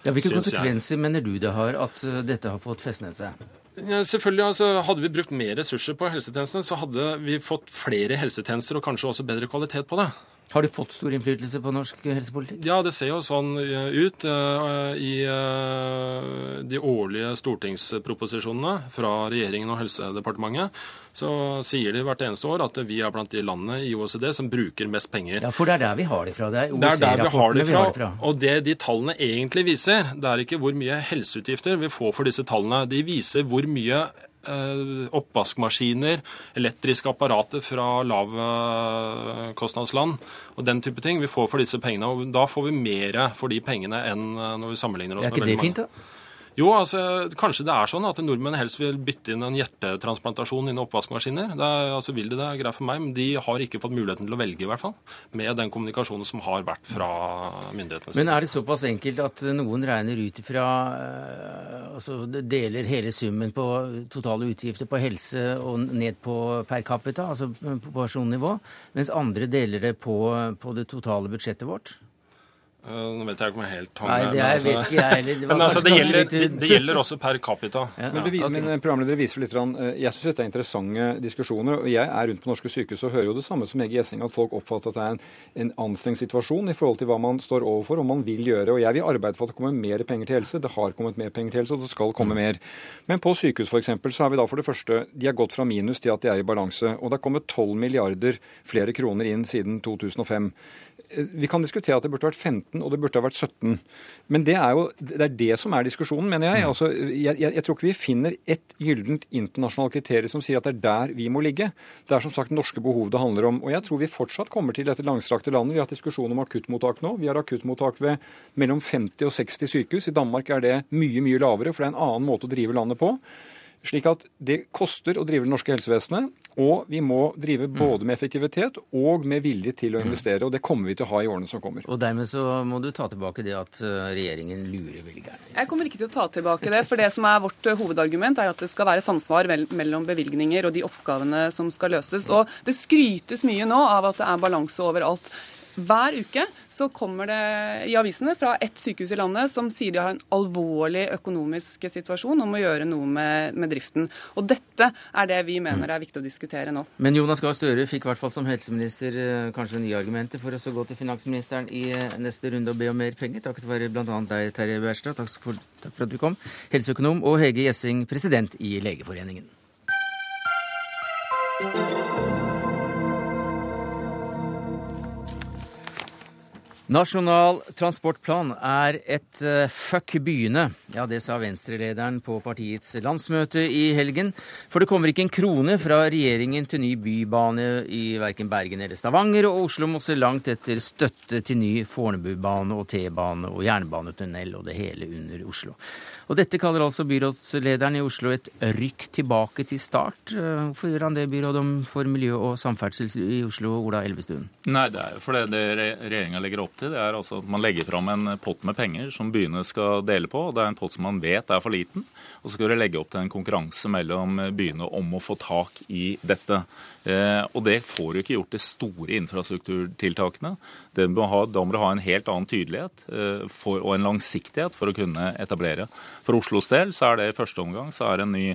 Ja, 0.02 0.10
hvilke 0.10 0.32
konsekvenser 0.34 0.96
jeg. 0.96 1.02
mener 1.04 1.22
du 1.22 1.36
det 1.38 1.52
har 1.54 1.78
at 1.78 2.02
uh, 2.02 2.22
dette 2.26 2.50
har 2.50 2.58
fått 2.58 2.82
festnet 2.82 3.20
seg? 3.20 3.38
Ja, 3.78 4.02
selvfølgelig, 4.02 4.44
altså 4.50 4.68
Hadde 4.82 5.04
vi 5.04 5.12
brukt 5.14 5.30
mer 5.30 5.54
ressurser 5.60 5.94
på 5.98 6.08
helsetjenestene, 6.10 6.66
så 6.66 6.78
hadde 6.80 7.12
vi 7.22 7.38
fått 7.42 7.70
flere 7.70 8.18
helsetjenester 8.18 8.80
og 8.80 8.84
kanskje 8.84 9.12
også 9.12 9.26
bedre 9.28 9.48
kvalitet 9.50 9.86
på 9.90 10.00
det. 10.00 10.08
Har 10.50 10.62
du 10.66 10.68
fått 10.68 10.96
stor 10.96 11.14
innflytelse 11.14 11.60
på 11.62 11.72
norsk 11.74 12.06
helsepolitikk? 12.10 12.64
Ja, 12.66 12.80
det 12.82 12.90
ser 12.96 13.12
jo 13.12 13.20
sånn 13.22 13.52
eh, 13.62 13.92
ut. 13.94 14.24
Eh, 14.26 14.96
I 14.98 15.12
de 16.70 16.78
årlige 16.78 17.36
stortingsproposisjonene 17.38 18.90
fra 18.94 19.12
regjeringen 19.30 19.70
og 19.70 19.78
Helsedepartementet 19.80 20.74
så 21.16 21.30
sier 21.66 21.94
de 21.94 22.02
hvert 22.06 22.22
eneste 22.22 22.46
år 22.50 22.62
at 22.64 22.78
vi 22.86 23.00
er 23.02 23.10
blant 23.14 23.30
de 23.32 23.42
landene 23.42 23.80
i 23.82 23.92
OECD 23.98 24.28
som 24.36 24.50
bruker 24.50 24.90
mest 24.90 25.10
penger. 25.12 25.40
Ja, 25.42 25.50
For 25.54 25.66
det 25.66 25.78
er 25.78 25.84
der 25.88 25.98
vi 25.98 26.06
har 26.10 26.26
det 26.28 26.36
fra. 26.38 26.50
Det 26.54 26.64
er 26.64 26.74
OECD-rapportene 26.76 27.64
vi, 27.64 27.68
vi 27.70 27.78
har 27.78 27.90
det 27.90 27.98
fra. 27.98 28.10
Og 28.26 28.40
det 28.40 28.56
de 28.68 28.76
tallene 28.78 29.16
egentlig 29.18 29.66
viser, 29.72 30.12
det 30.14 30.30
er 30.30 30.44
ikke 30.44 30.60
hvor 30.62 30.76
mye 30.78 31.00
helseutgifter 31.10 31.80
vi 31.82 31.90
får 31.92 32.14
for 32.16 32.30
disse 32.30 32.46
tallene. 32.46 32.84
De 32.90 33.02
viser 33.06 33.46
hvor 33.50 33.66
mye 33.70 34.04
eh, 34.06 34.29
oppvaskmaskiner, 34.40 36.22
elektriske 36.56 37.08
apparater 37.10 37.60
fra 37.64 38.02
lavkostnadsland 38.08 40.12
og 40.56 40.64
den 40.64 40.80
type 40.84 41.00
ting 41.04 41.20
vi 41.20 41.28
får 41.30 41.48
for 41.52 41.58
disse 41.60 41.78
pengene. 41.82 42.06
og 42.08 42.32
Da 42.32 42.46
får 42.48 42.62
vi 42.70 42.76
mer 42.76 43.34
for 43.36 43.48
de 43.52 43.60
pengene 43.64 43.98
enn 44.10 44.24
eh, 44.36 44.56
når 44.62 44.68
vi 44.72 44.76
sammenligner 44.80 45.16
oss 45.20 45.24
med 45.28 45.36
veldig 45.36 45.44
mange. 45.44 45.50
Er 45.50 45.50
ikke 45.50 45.50
det 45.50 45.66
fint, 45.66 45.78
da? 45.84 45.88
Jo, 46.60 46.68
altså, 46.76 47.00
kanskje 47.38 47.64
det 47.68 47.72
er 47.72 47.88
sånn 47.88 48.06
at 48.08 48.20
nordmenn 48.24 48.58
helst 48.58 48.80
vil 48.80 48.98
bytte 49.00 49.32
inn 49.34 49.44
en 49.46 49.56
hjertetransplantasjon 49.56 50.68
innen 50.68 50.82
oppvaskmaskiner. 50.82 51.54
Det 51.56 51.66
er, 51.66 51.92
altså, 51.96 52.12
vil 52.16 52.28
de 52.28 52.36
det 52.36 52.46
er 52.46 52.60
greit 52.60 52.76
for 52.76 52.88
meg, 52.88 53.00
men 53.00 53.14
de 53.16 53.28
har 53.40 53.64
ikke 53.64 53.80
fått 53.82 53.94
muligheten 53.96 54.28
til 54.28 54.36
å 54.36 54.40
velge, 54.40 54.66
i 54.66 54.68
hvert 54.68 54.82
fall. 54.82 54.96
Med 55.38 55.56
den 55.56 55.72
kommunikasjonen 55.72 56.28
som 56.28 56.42
har 56.44 56.66
vært 56.68 56.90
fra 56.90 57.08
myndighetene. 57.76 58.16
Men 58.18 58.32
er 58.34 58.44
det 58.44 58.52
såpass 58.52 58.84
enkelt 58.90 59.22
at 59.24 59.44
noen 59.56 59.86
regner 59.88 60.20
ut 60.20 60.42
ifra 60.42 60.66
uh, 60.90 61.80
altså 61.96 62.20
deler 62.28 62.88
hele 62.88 63.14
summen 63.14 63.54
på 63.56 63.66
totale 64.12 64.50
utgifter 64.50 64.88
på 64.90 65.00
helse 65.00 65.46
og 65.60 65.88
ned 65.88 66.20
på 66.24 66.36
per 66.68 66.84
capita, 66.86 67.30
altså 67.32 67.50
på 67.56 67.94
personnivå, 67.94 68.56
mens 68.98 69.12
andre 69.14 69.48
deler 69.50 69.88
det 69.88 69.96
på, 70.02 70.20
på 70.60 70.76
det 70.76 70.88
totale 70.90 71.32
budsjettet 71.32 71.68
vårt? 71.68 71.96
Eh, 72.80 72.92
nå 72.96 73.26
vet 73.28 73.40
jeg 73.42 73.52
ikke 73.52 73.60
om 73.60 73.64
jeg 73.66 73.72
helt 73.74 74.00
har 74.00 74.08
Nei, 74.08 74.20
det 74.32 74.40
er, 74.40 74.60
vet 74.64 74.78
ikke 74.86 74.96
jeg 74.96 75.16
heller. 75.18 75.40
Det, 75.42 75.48
men 75.50 75.62
altså, 75.66 75.80
det, 75.84 75.90
gjelder, 75.92 76.22
det, 76.30 76.40
det, 76.62 76.68
gjelder, 76.70 77.00
også 77.02 77.18
per 77.20 77.38
capita. 77.44 77.82
Ja, 78.00 78.08
men, 78.14 78.24
det, 78.24 78.32
okay. 78.40 78.54
men 78.56 78.80
programledere 78.80 79.18
viser 79.20 79.42
litt, 79.44 79.52
eh, 79.52 79.90
Jeg 80.00 80.16
syns 80.16 80.30
dette 80.30 80.44
er 80.46 80.48
interessante 80.48 81.08
diskusjoner. 81.20 81.82
og 81.82 81.90
Jeg 81.92 82.06
er 82.06 82.30
rundt 82.30 82.40
på 82.40 82.48
norske 82.48 82.72
sykehus 82.72 83.04
og 83.04 83.12
hører 83.12 83.28
jo 83.28 83.36
det 83.36 83.44
samme 83.44 83.68
som 83.68 83.84
Hege 83.84 83.98
Gjessing, 83.98 84.24
at 84.24 84.32
folk 84.32 84.54
oppfatter 84.56 84.94
at 84.94 84.96
det 84.96 85.04
er 85.04 85.16
en, 85.18 85.20
en 85.66 85.72
anstrengt 85.84 86.22
situasjon 86.22 86.72
i 86.72 86.76
forhold 86.78 87.02
til 87.02 87.10
hva 87.10 87.20
man 87.20 87.42
står 87.44 87.66
overfor 87.68 88.00
og 88.00 88.08
man 88.14 88.24
vil 88.24 88.48
gjøre. 88.48 88.72
og 88.72 88.80
Jeg 88.80 88.96
vil 88.96 89.08
arbeide 89.12 89.36
for 89.36 89.44
at 89.44 89.52
det 89.52 89.60
kommer 89.60 89.76
mer 89.76 90.06
penger 90.08 90.30
til 90.30 90.40
helse. 90.40 90.62
Det 90.64 90.72
har 90.72 90.96
kommet 90.96 91.20
mer 91.20 91.34
penger 91.36 91.52
til 91.52 91.64
helse, 91.64 91.76
og 91.76 91.84
det 91.84 91.92
skal 91.92 92.16
komme 92.16 92.38
mer. 92.38 92.56
Men 93.12 93.20
på 93.20 93.34
sykehus 93.36 93.68
for 93.68 93.82
eksempel, 93.82 94.16
så 94.16 94.24
har 94.24 94.32
vi 94.32 94.40
da 94.40 94.48
for 94.48 94.56
det 94.56 94.64
første 94.64 95.04
De 95.12 95.28
har 95.28 95.36
gått 95.36 95.52
fra 95.52 95.68
minus 95.68 96.00
til 96.00 96.14
at 96.14 96.24
de 96.24 96.32
er 96.32 96.40
i 96.40 96.48
balanse. 96.48 96.96
Og 96.96 97.12
det 97.12 97.20
har 97.20 97.26
kommet 97.28 97.44
12 97.44 97.76
milliarder 97.76 98.40
flere 98.64 98.96
kroner 98.96 99.28
inn 99.28 99.44
siden 99.44 99.82
2005. 99.84 100.54
Vi 101.10 101.48
kan 101.50 101.62
diskutere 101.64 101.96
at 101.98 102.04
det 102.04 102.10
burde 102.12 102.28
vært 102.28 102.38
15, 102.38 102.82
og 102.82 102.92
det 102.92 103.00
burde 103.02 103.18
ha 103.18 103.24
vært 103.24 103.38
17. 103.38 103.78
Men 104.30 104.44
det 104.46 104.54
er 104.54 104.76
jo 104.76 104.84
det, 105.00 105.18
er 105.18 105.34
det 105.40 105.58
som 105.58 105.74
er 105.74 105.86
diskusjonen, 105.86 106.28
mener 106.30 106.54
jeg. 106.54 106.66
Altså, 106.68 106.90
jeg, 106.94 107.34
jeg. 107.34 107.54
jeg, 107.56 107.64
tror 107.66 107.76
ikke 107.78 107.88
vi 107.88 107.96
finner 107.98 108.36
ett 108.46 108.76
gyllent 108.78 109.26
internasjonalt 109.28 109.96
kriterium 109.96 110.32
som 110.32 110.44
sier 110.44 110.60
at 110.60 110.68
det 110.68 110.76
er 110.76 110.82
der 110.86 111.14
vi 111.18 111.28
må 111.32 111.42
ligge. 111.44 111.70
Det 112.06 112.16
er 112.16 112.24
som 112.24 112.34
sagt 112.34 112.54
norske 112.54 112.82
behov 112.84 113.10
det 113.10 113.22
handler 113.22 113.50
om. 113.50 113.62
Og 113.64 113.74
jeg 113.74 113.86
tror 113.86 114.02
vi 114.02 114.10
fortsatt 114.10 114.52
kommer 114.54 114.76
til 114.76 114.86
dette 114.88 115.06
langstrakte 115.06 115.54
landet. 115.54 115.74
Vi 115.74 115.82
har 115.82 115.88
hatt 115.88 115.96
diskusjon 115.96 116.30
om 116.30 116.44
akuttmottak 116.44 117.02
nå. 117.04 117.16
Vi 117.20 117.30
har 117.30 117.40
akuttmottak 117.40 117.98
ved 118.04 118.32
mellom 118.60 118.82
50 118.82 119.26
og 119.26 119.34
60 119.34 119.74
sykehus. 119.74 120.10
I 120.10 120.16
Danmark 120.16 120.50
er 120.54 120.66
det 120.66 120.76
mye, 120.94 121.24
mye 121.26 121.42
lavere, 121.42 121.74
for 121.74 121.84
det 121.84 121.90
er 121.90 121.96
en 121.96 122.04
annen 122.10 122.30
måte 122.30 122.46
å 122.46 122.54
drive 122.54 122.76
landet 122.76 123.00
på. 123.00 123.16
Slik 123.80 124.04
at 124.10 124.26
det 124.36 124.66
koster 124.76 125.16
å 125.16 125.24
drive 125.24 125.46
det 125.46 125.52
norske 125.54 125.72
helsevesenet, 125.72 126.28
og 126.60 126.88
vi 126.90 127.00
må 127.00 127.30
drive 127.40 127.68
mm. 127.70 127.76
både 127.78 128.04
med 128.04 128.12
effektivitet 128.12 128.76
og 128.76 129.24
med 129.28 129.40
vilje 129.44 129.72
til 129.84 129.96
å 129.96 130.02
mm. 130.02 130.08
investere. 130.08 130.44
Og 130.44 130.52
det 130.52 130.60
kommer 130.64 130.90
vi 130.90 130.96
til 130.98 131.06
å 131.06 131.10
ha 131.14 131.22
i 131.24 131.30
årene 131.30 131.48
som 131.48 131.62
kommer. 131.64 131.86
Og 131.88 132.00
dermed 132.02 132.28
så 132.28 132.42
må 132.68 132.82
du 132.84 132.90
ta 132.92 133.06
tilbake 133.08 133.44
det 133.46 133.54
at 133.56 133.80
eh, 133.80 134.10
regjeringen 134.18 134.66
lurer 134.68 135.00
velgerne. 135.06 135.40
Jeg 135.54 135.70
kommer 135.70 135.88
ikke 135.88 136.02
til 136.02 136.10
å 136.10 136.14
ta 136.18 136.26
tilbake 136.34 136.72
det. 136.74 136.82
For 136.90 137.00
det 137.00 137.08
som 137.14 137.28
er 137.30 137.40
vårt 137.46 137.70
eh, 137.70 137.78
hovedargument, 137.78 138.42
er 138.42 138.52
at 138.52 138.60
det 138.60 138.68
skal 138.72 138.90
være 138.90 139.06
samsvar 139.06 139.48
mellom 139.72 140.04
bevilgninger 140.08 140.68
og 140.68 140.76
de 140.76 140.84
oppgavene 140.84 141.46
som 141.54 141.72
skal 141.72 141.96
løses. 141.96 142.28
Og 142.28 142.50
det 142.66 142.76
skrytes 142.76 143.46
mye 143.48 143.68
nå 143.68 143.80
av 143.86 144.10
at 144.10 144.20
det 144.20 144.28
er 144.28 144.44
balanse 144.44 144.84
overalt. 144.84 145.32
Hver 145.86 146.16
uke 146.20 146.44
så 146.68 146.88
kommer 146.92 147.28
det 147.30 147.40
i 147.90 147.96
avisene 147.98 148.34
fra 148.38 148.54
ett 148.62 148.78
sykehus 148.78 149.12
i 149.14 149.18
landet 149.18 149.50
som 149.52 149.70
sier 149.74 149.94
de 149.94 150.00
har 150.02 150.14
en 150.14 150.22
alvorlig 150.34 151.06
økonomisk 151.16 151.86
situasjon 151.92 152.40
og 152.42 152.50
må 152.50 152.60
gjøre 152.62 152.86
noe 152.88 153.08
med, 153.08 153.56
med 153.58 153.72
driften. 153.72 154.08
Og 154.36 154.46
dette 154.50 154.90
er 154.90 155.30
det 155.30 155.40
vi 155.48 155.58
mener 155.64 155.90
er 155.90 156.02
viktig 156.02 156.20
å 156.20 156.24
diskutere 156.24 156.74
nå. 156.74 156.84
Men 157.02 157.16
Jonas 157.18 157.42
Gahr 157.42 157.56
Støre 157.56 157.86
fikk 157.90 158.06
i 158.06 158.12
hvert 158.12 158.20
fall 158.20 158.34
som 158.34 158.48
helseminister 158.48 159.20
eh, 159.20 159.52
kanskje 159.56 159.82
nye 159.82 159.98
argumenter 159.98 160.42
for 160.42 160.56
å 160.56 160.74
gå 160.80 160.86
til 160.88 161.00
finansministeren 161.00 161.70
i 161.74 161.86
eh, 161.96 162.18
neste 162.22 162.52
runde 162.54 162.74
og 162.74 162.80
be 162.80 162.90
om 162.92 163.00
mer 163.00 163.16
penger, 163.18 163.44
takket 163.44 163.68
være 163.68 163.90
bl.a. 163.92 164.04
deg, 164.34 164.52
Terje 164.56 164.82
Bærstad. 164.82 165.16
Takk 165.20 165.32
for, 165.42 165.62
takk 165.84 165.96
for 165.96 166.06
at 166.06 166.12
du 166.12 166.18
kom. 166.20 166.36
Helseøkonom 166.74 167.24
og 167.28 167.40
Hege 167.42 167.68
Gjessing, 167.68 168.04
president 168.10 168.56
i 168.60 168.78
Legeforeningen. 168.84 169.48
Nasjonal 176.90 177.60
transportplan 177.78 178.48
er 178.66 178.96
et 179.06 179.42
uh, 179.46 179.68
fuck 179.70 180.16
byene. 180.26 180.64
Ja, 180.90 181.04
det 181.06 181.20
sa 181.22 181.36
Venstre-lederen 181.38 182.16
på 182.26 182.40
partiets 182.42 182.96
landsmøte 183.04 183.62
i 183.62 183.92
helgen. 183.94 184.32
For 184.66 184.82
det 184.82 184.88
kommer 184.90 185.12
ikke 185.12 185.22
en 185.22 185.30
krone 185.30 185.76
fra 185.78 186.00
regjeringen 186.10 186.66
til 186.66 186.82
ny 186.82 186.96
bybane 186.98 187.68
i 187.86 188.16
verken 188.18 188.50
Bergen 188.50 188.82
eller 188.82 188.98
Stavanger, 188.98 189.46
og 189.46 189.68
Oslo 189.68 189.86
må 189.86 190.02
se 190.02 190.18
langt 190.18 190.50
etter 190.50 190.82
støtte 190.82 191.44
til 191.46 191.60
ny 191.62 191.70
Fornebubane 191.86 192.74
og 192.74 192.88
T-bane 192.90 193.52
og 193.54 193.62
jernbanetunnel 193.68 194.58
og 194.58 194.66
det 194.66 194.74
hele 194.80 195.06
under 195.14 195.46
Oslo. 195.46 195.78
Og 196.30 196.36
dette 196.38 196.60
kaller 196.62 196.84
altså 196.84 197.02
byrådslederen 197.10 197.96
i 197.98 198.02
Oslo 198.06 198.30
et 198.30 198.46
rykk 198.76 199.08
tilbake 199.16 199.64
til 199.66 199.80
start. 199.82 200.30
Eh, 200.30 200.60
hvorfor 200.68 200.92
gjør 200.92 201.08
han 201.08 201.16
det, 201.16 201.24
byråd 201.32 201.58
for 201.90 202.06
miljø 202.06 202.36
og 202.38 202.52
samferdsel 202.60 203.10
i 203.18 203.40
Oslo, 203.42 203.72
Ola 203.82 204.04
Elvestuen? 204.06 204.44
Nei, 204.70 204.86
det 204.94 205.00
er 205.02 205.16
jo 205.16 205.24
fordi 205.24 205.42
det 205.50 205.62
regjeringa 205.80 206.42
legger 206.44 206.62
opp 206.62 206.76
til, 206.78 206.94
det 206.94 207.00
er 207.02 207.18
altså 207.18 207.40
at 207.42 207.50
man 207.50 207.64
legger 207.64 207.88
fram 207.88 208.12
en 208.14 208.36
pott 208.42 208.62
med 208.62 208.78
penger 208.78 209.10
som 209.14 209.32
byene 209.34 209.64
skal 209.66 210.04
dele 210.06 210.30
på. 210.30 210.44
Det 210.54 210.62
er 210.62 210.70
en 210.70 210.78
pott 210.78 210.94
som 210.94 211.08
man 211.08 211.18
vet 211.22 211.50
er 211.50 211.64
for 211.64 211.74
liten. 211.74 212.06
Og 212.40 212.48
så 212.48 212.56
skal 212.56 212.70
dere 212.70 212.80
legge 212.80 213.00
opp 213.00 213.10
til 213.12 213.20
en 213.22 213.32
konkurranse 213.32 213.90
mellom 213.92 214.38
byene 214.56 214.88
om 214.96 215.14
å 215.16 215.22
få 215.22 215.36
tak 215.40 215.82
i 215.92 216.14
dette. 216.24 216.62
Eh, 217.04 217.42
og 217.52 217.64
det 217.66 217.78
får 217.84 218.12
du 218.12 218.20
ikke 218.22 218.36
gjort 218.38 218.56
de 218.56 218.62
store 218.64 219.16
infrastrukturtiltakene. 219.20 220.54
Må 221.12 221.28
da 221.52 221.64
må 221.64 221.76
du 221.76 221.80
ha 221.82 221.92
en 221.92 222.02
helt 222.04 222.28
annen 222.32 222.48
tydelighet 222.50 223.06
eh, 223.12 223.44
og 223.68 223.92
en 223.94 224.08
langsiktighet 224.08 224.76
for 224.76 224.90
å 224.90 224.96
kunne 224.96 225.32
etablere. 225.40 225.90
For 226.26 226.38
Oslos 226.40 226.70
del 226.72 226.94
så 226.96 227.10
er 227.12 227.20
det 227.20 227.30
i 227.30 227.36
første 227.36 227.64
omgang 227.64 227.92
så 227.94 228.08
er 228.08 228.20
det 228.20 228.28
en 228.28 228.36
ny 228.36 228.46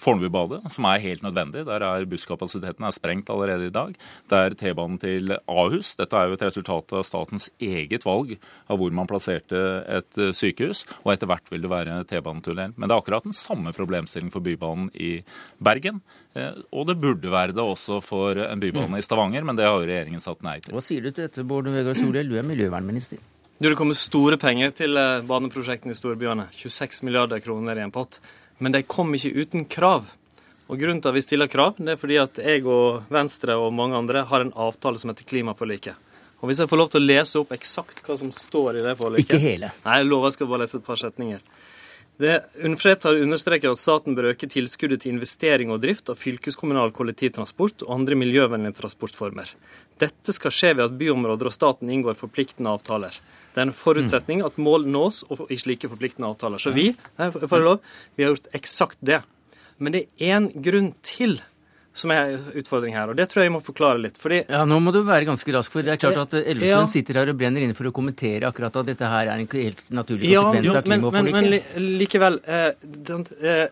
Fornebubadet, 0.00 0.60
som 0.74 0.88
er 0.90 1.02
helt 1.04 1.22
nødvendig. 1.24 1.64
Der 1.68 1.84
er 1.86 2.06
busskapasiteten 2.08 2.84
er 2.84 2.94
sprengt 2.94 3.30
allerede 3.30 3.68
i 3.68 3.74
dag. 3.74 3.94
Det 4.30 4.40
er 4.40 4.56
T-banen 4.58 4.98
til 5.00 5.36
Ahus. 5.46 5.94
Dette 5.96 6.18
er 6.18 6.28
jo 6.28 6.38
et 6.38 6.44
resultat 6.44 6.96
av 6.96 7.06
statens 7.06 7.48
eget 7.62 8.04
valg 8.06 8.34
av 8.68 8.80
hvor 8.80 8.92
man 8.96 9.08
plasserte 9.10 9.62
et 9.86 10.20
eh, 10.20 10.34
sykehus. 10.36 10.84
Og 11.04 11.14
etter 11.14 11.30
hvert 11.30 11.48
vil 11.52 11.64
det 11.64 11.72
være 11.72 12.02
T-banetunnel. 12.10 12.74
Men 12.76 12.88
det 12.88 12.96
er 12.96 13.00
akkurat 13.00 13.26
den 13.26 13.36
samme 13.36 13.72
problemstilling 13.76 14.32
for 14.34 14.44
Bybanen 14.44 14.90
i 14.98 15.16
Bergen. 15.62 16.02
Eh, 16.34 16.50
og 16.74 16.88
det 16.90 16.98
burde 17.00 17.30
være 17.30 17.54
det 17.54 17.62
også 17.62 18.00
for 18.04 18.38
en 18.42 18.62
bybane 18.62 18.98
i 18.98 19.06
Stavanger, 19.06 19.46
men 19.46 19.58
det 19.58 19.68
har 19.68 19.78
jo 19.78 19.86
regjeringen 19.86 20.22
sagt 20.22 20.42
nei 20.46 20.58
til. 20.60 20.74
Hva 20.74 20.82
sier 20.82 21.04
du 21.04 21.12
til 21.12 21.28
dette, 21.28 21.46
Bård 21.46 21.70
Vegar 21.70 21.96
Solhjell, 21.98 22.32
du 22.32 22.40
er 22.40 22.46
miljøvernminister? 22.46 23.22
Du, 23.54 23.68
Det 23.68 23.76
kommer 23.78 23.94
store 23.94 24.36
penger 24.40 24.74
til 24.74 24.98
eh, 24.98 25.22
baneprosjektene 25.26 25.94
i 25.94 25.98
storbyene. 25.98 26.48
26 26.58 27.04
milliarder 27.06 27.42
kroner 27.44 27.78
i 27.78 27.84
en 27.86 27.94
pott. 27.94 28.18
Men 28.58 28.72
de 28.72 28.82
kom 28.82 29.14
ikke 29.16 29.34
uten 29.34 29.64
krav. 29.70 30.06
Og 30.70 30.80
Grunnen 30.80 31.02
til 31.02 31.10
at 31.10 31.16
vi 31.18 31.22
stiller 31.24 31.50
krav, 31.50 31.76
det 31.76 31.96
er 31.96 32.00
fordi 32.00 32.16
at 32.22 32.40
jeg 32.40 32.64
og 32.64 33.04
Venstre 33.12 33.56
og 33.60 33.74
mange 33.76 33.98
andre 33.98 34.24
har 34.30 34.44
en 34.44 34.54
avtale 34.56 35.00
som 35.00 35.12
heter 35.12 35.28
klimaforliket. 35.28 35.98
Og 36.40 36.48
Hvis 36.48 36.60
jeg 36.60 36.68
får 36.68 36.80
lov 36.80 36.88
til 36.92 37.00
å 37.00 37.08
lese 37.08 37.40
opp 37.40 37.52
eksakt 37.56 38.02
hva 38.04 38.16
som 38.20 38.32
står 38.32 38.80
i 38.80 38.84
det 38.84 38.96
forliket 39.00 39.30
Ikke 39.30 39.40
hele. 39.40 39.70
Nei, 39.84 40.00
jeg 40.00 40.08
lover 40.10 40.28
jeg 40.28 40.36
skal 40.38 40.50
bare 40.50 40.64
lese 40.64 40.80
et 40.80 40.86
par 40.86 41.00
setninger. 41.00 41.40
Det 42.20 42.30
har 42.30 43.22
understreket 43.24 43.72
at 43.72 43.80
staten 43.80 44.14
bør 44.14 44.30
øke 44.30 44.46
tilskuddet 44.46 45.02
til 45.02 45.16
investering 45.16 45.72
og 45.74 45.80
drift 45.82 46.12
av 46.12 46.20
fylkeskommunal 46.20 46.92
kollektivtransport 46.94 47.82
og 47.82 47.94
andre 47.96 48.18
miljøvennlige 48.20 48.76
transportformer. 48.78 49.48
Dette 49.98 50.34
skal 50.36 50.54
skje 50.54 50.76
ved 50.76 50.84
at 50.84 50.98
byområder 51.00 51.50
og 51.50 51.56
staten 51.56 51.90
inngår 51.90 52.14
forpliktende 52.20 52.70
avtaler. 52.70 53.16
Det 53.54 53.62
er 53.62 53.68
en 53.68 53.76
forutsetning 53.76 54.42
at 54.46 54.58
mål 54.58 54.88
nås 54.90 55.22
i 55.54 55.58
slike 55.60 55.90
forpliktende 55.92 56.28
avtaler. 56.32 56.58
Så 56.58 56.74
vi, 56.74 56.90
for 57.16 57.62
lov, 57.62 57.82
vi 58.18 58.26
har 58.26 58.34
gjort 58.34 58.50
eksakt 58.58 58.98
det. 59.00 59.22
Men 59.78 59.94
det 59.94 60.06
er 60.18 60.38
én 60.38 60.48
grunn 60.62 60.90
til 61.06 61.38
som 61.94 62.10
er 62.10 62.34
utfordring 62.58 62.96
her, 62.96 63.12
og 63.12 63.18
det 63.18 63.28
tror 63.30 63.44
jeg 63.44 63.48
jeg 63.48 63.54
må 63.54 63.60
forklare 63.62 64.00
litt. 64.02 64.16
fordi... 64.18 64.40
Ja, 64.50 64.64
Nå 64.66 64.80
må 64.82 64.90
du 64.94 65.04
være 65.06 65.28
ganske 65.28 65.54
rask, 65.54 65.70
for 65.70 65.86
det 65.86 65.94
er 65.94 66.00
klart 66.02 66.18
at 66.24 66.34
Elvestuen 66.40 66.88
ja. 66.88 66.90
sitter 66.90 67.20
her 67.20 67.30
og 67.30 67.38
brenner 67.38 67.62
inne 67.62 67.76
for 67.78 67.86
å 67.86 67.94
kommentere 67.94 68.50
akkurat 68.50 68.74
at 68.80 68.88
dette 68.90 69.10
her 69.12 69.30
er 69.30 69.38
en 69.38 69.46
helt 69.46 69.84
naturlig 69.94 70.32
konsekvens 70.34 70.66
ja, 70.72 70.80
av 70.80 70.88
klimaforliket. 70.88 71.38
Men, 71.38 71.50
men, 71.54 71.92
likevel, 72.02 72.40
eh, 72.50 72.66
den, 72.82 73.22
eh, 73.38 73.62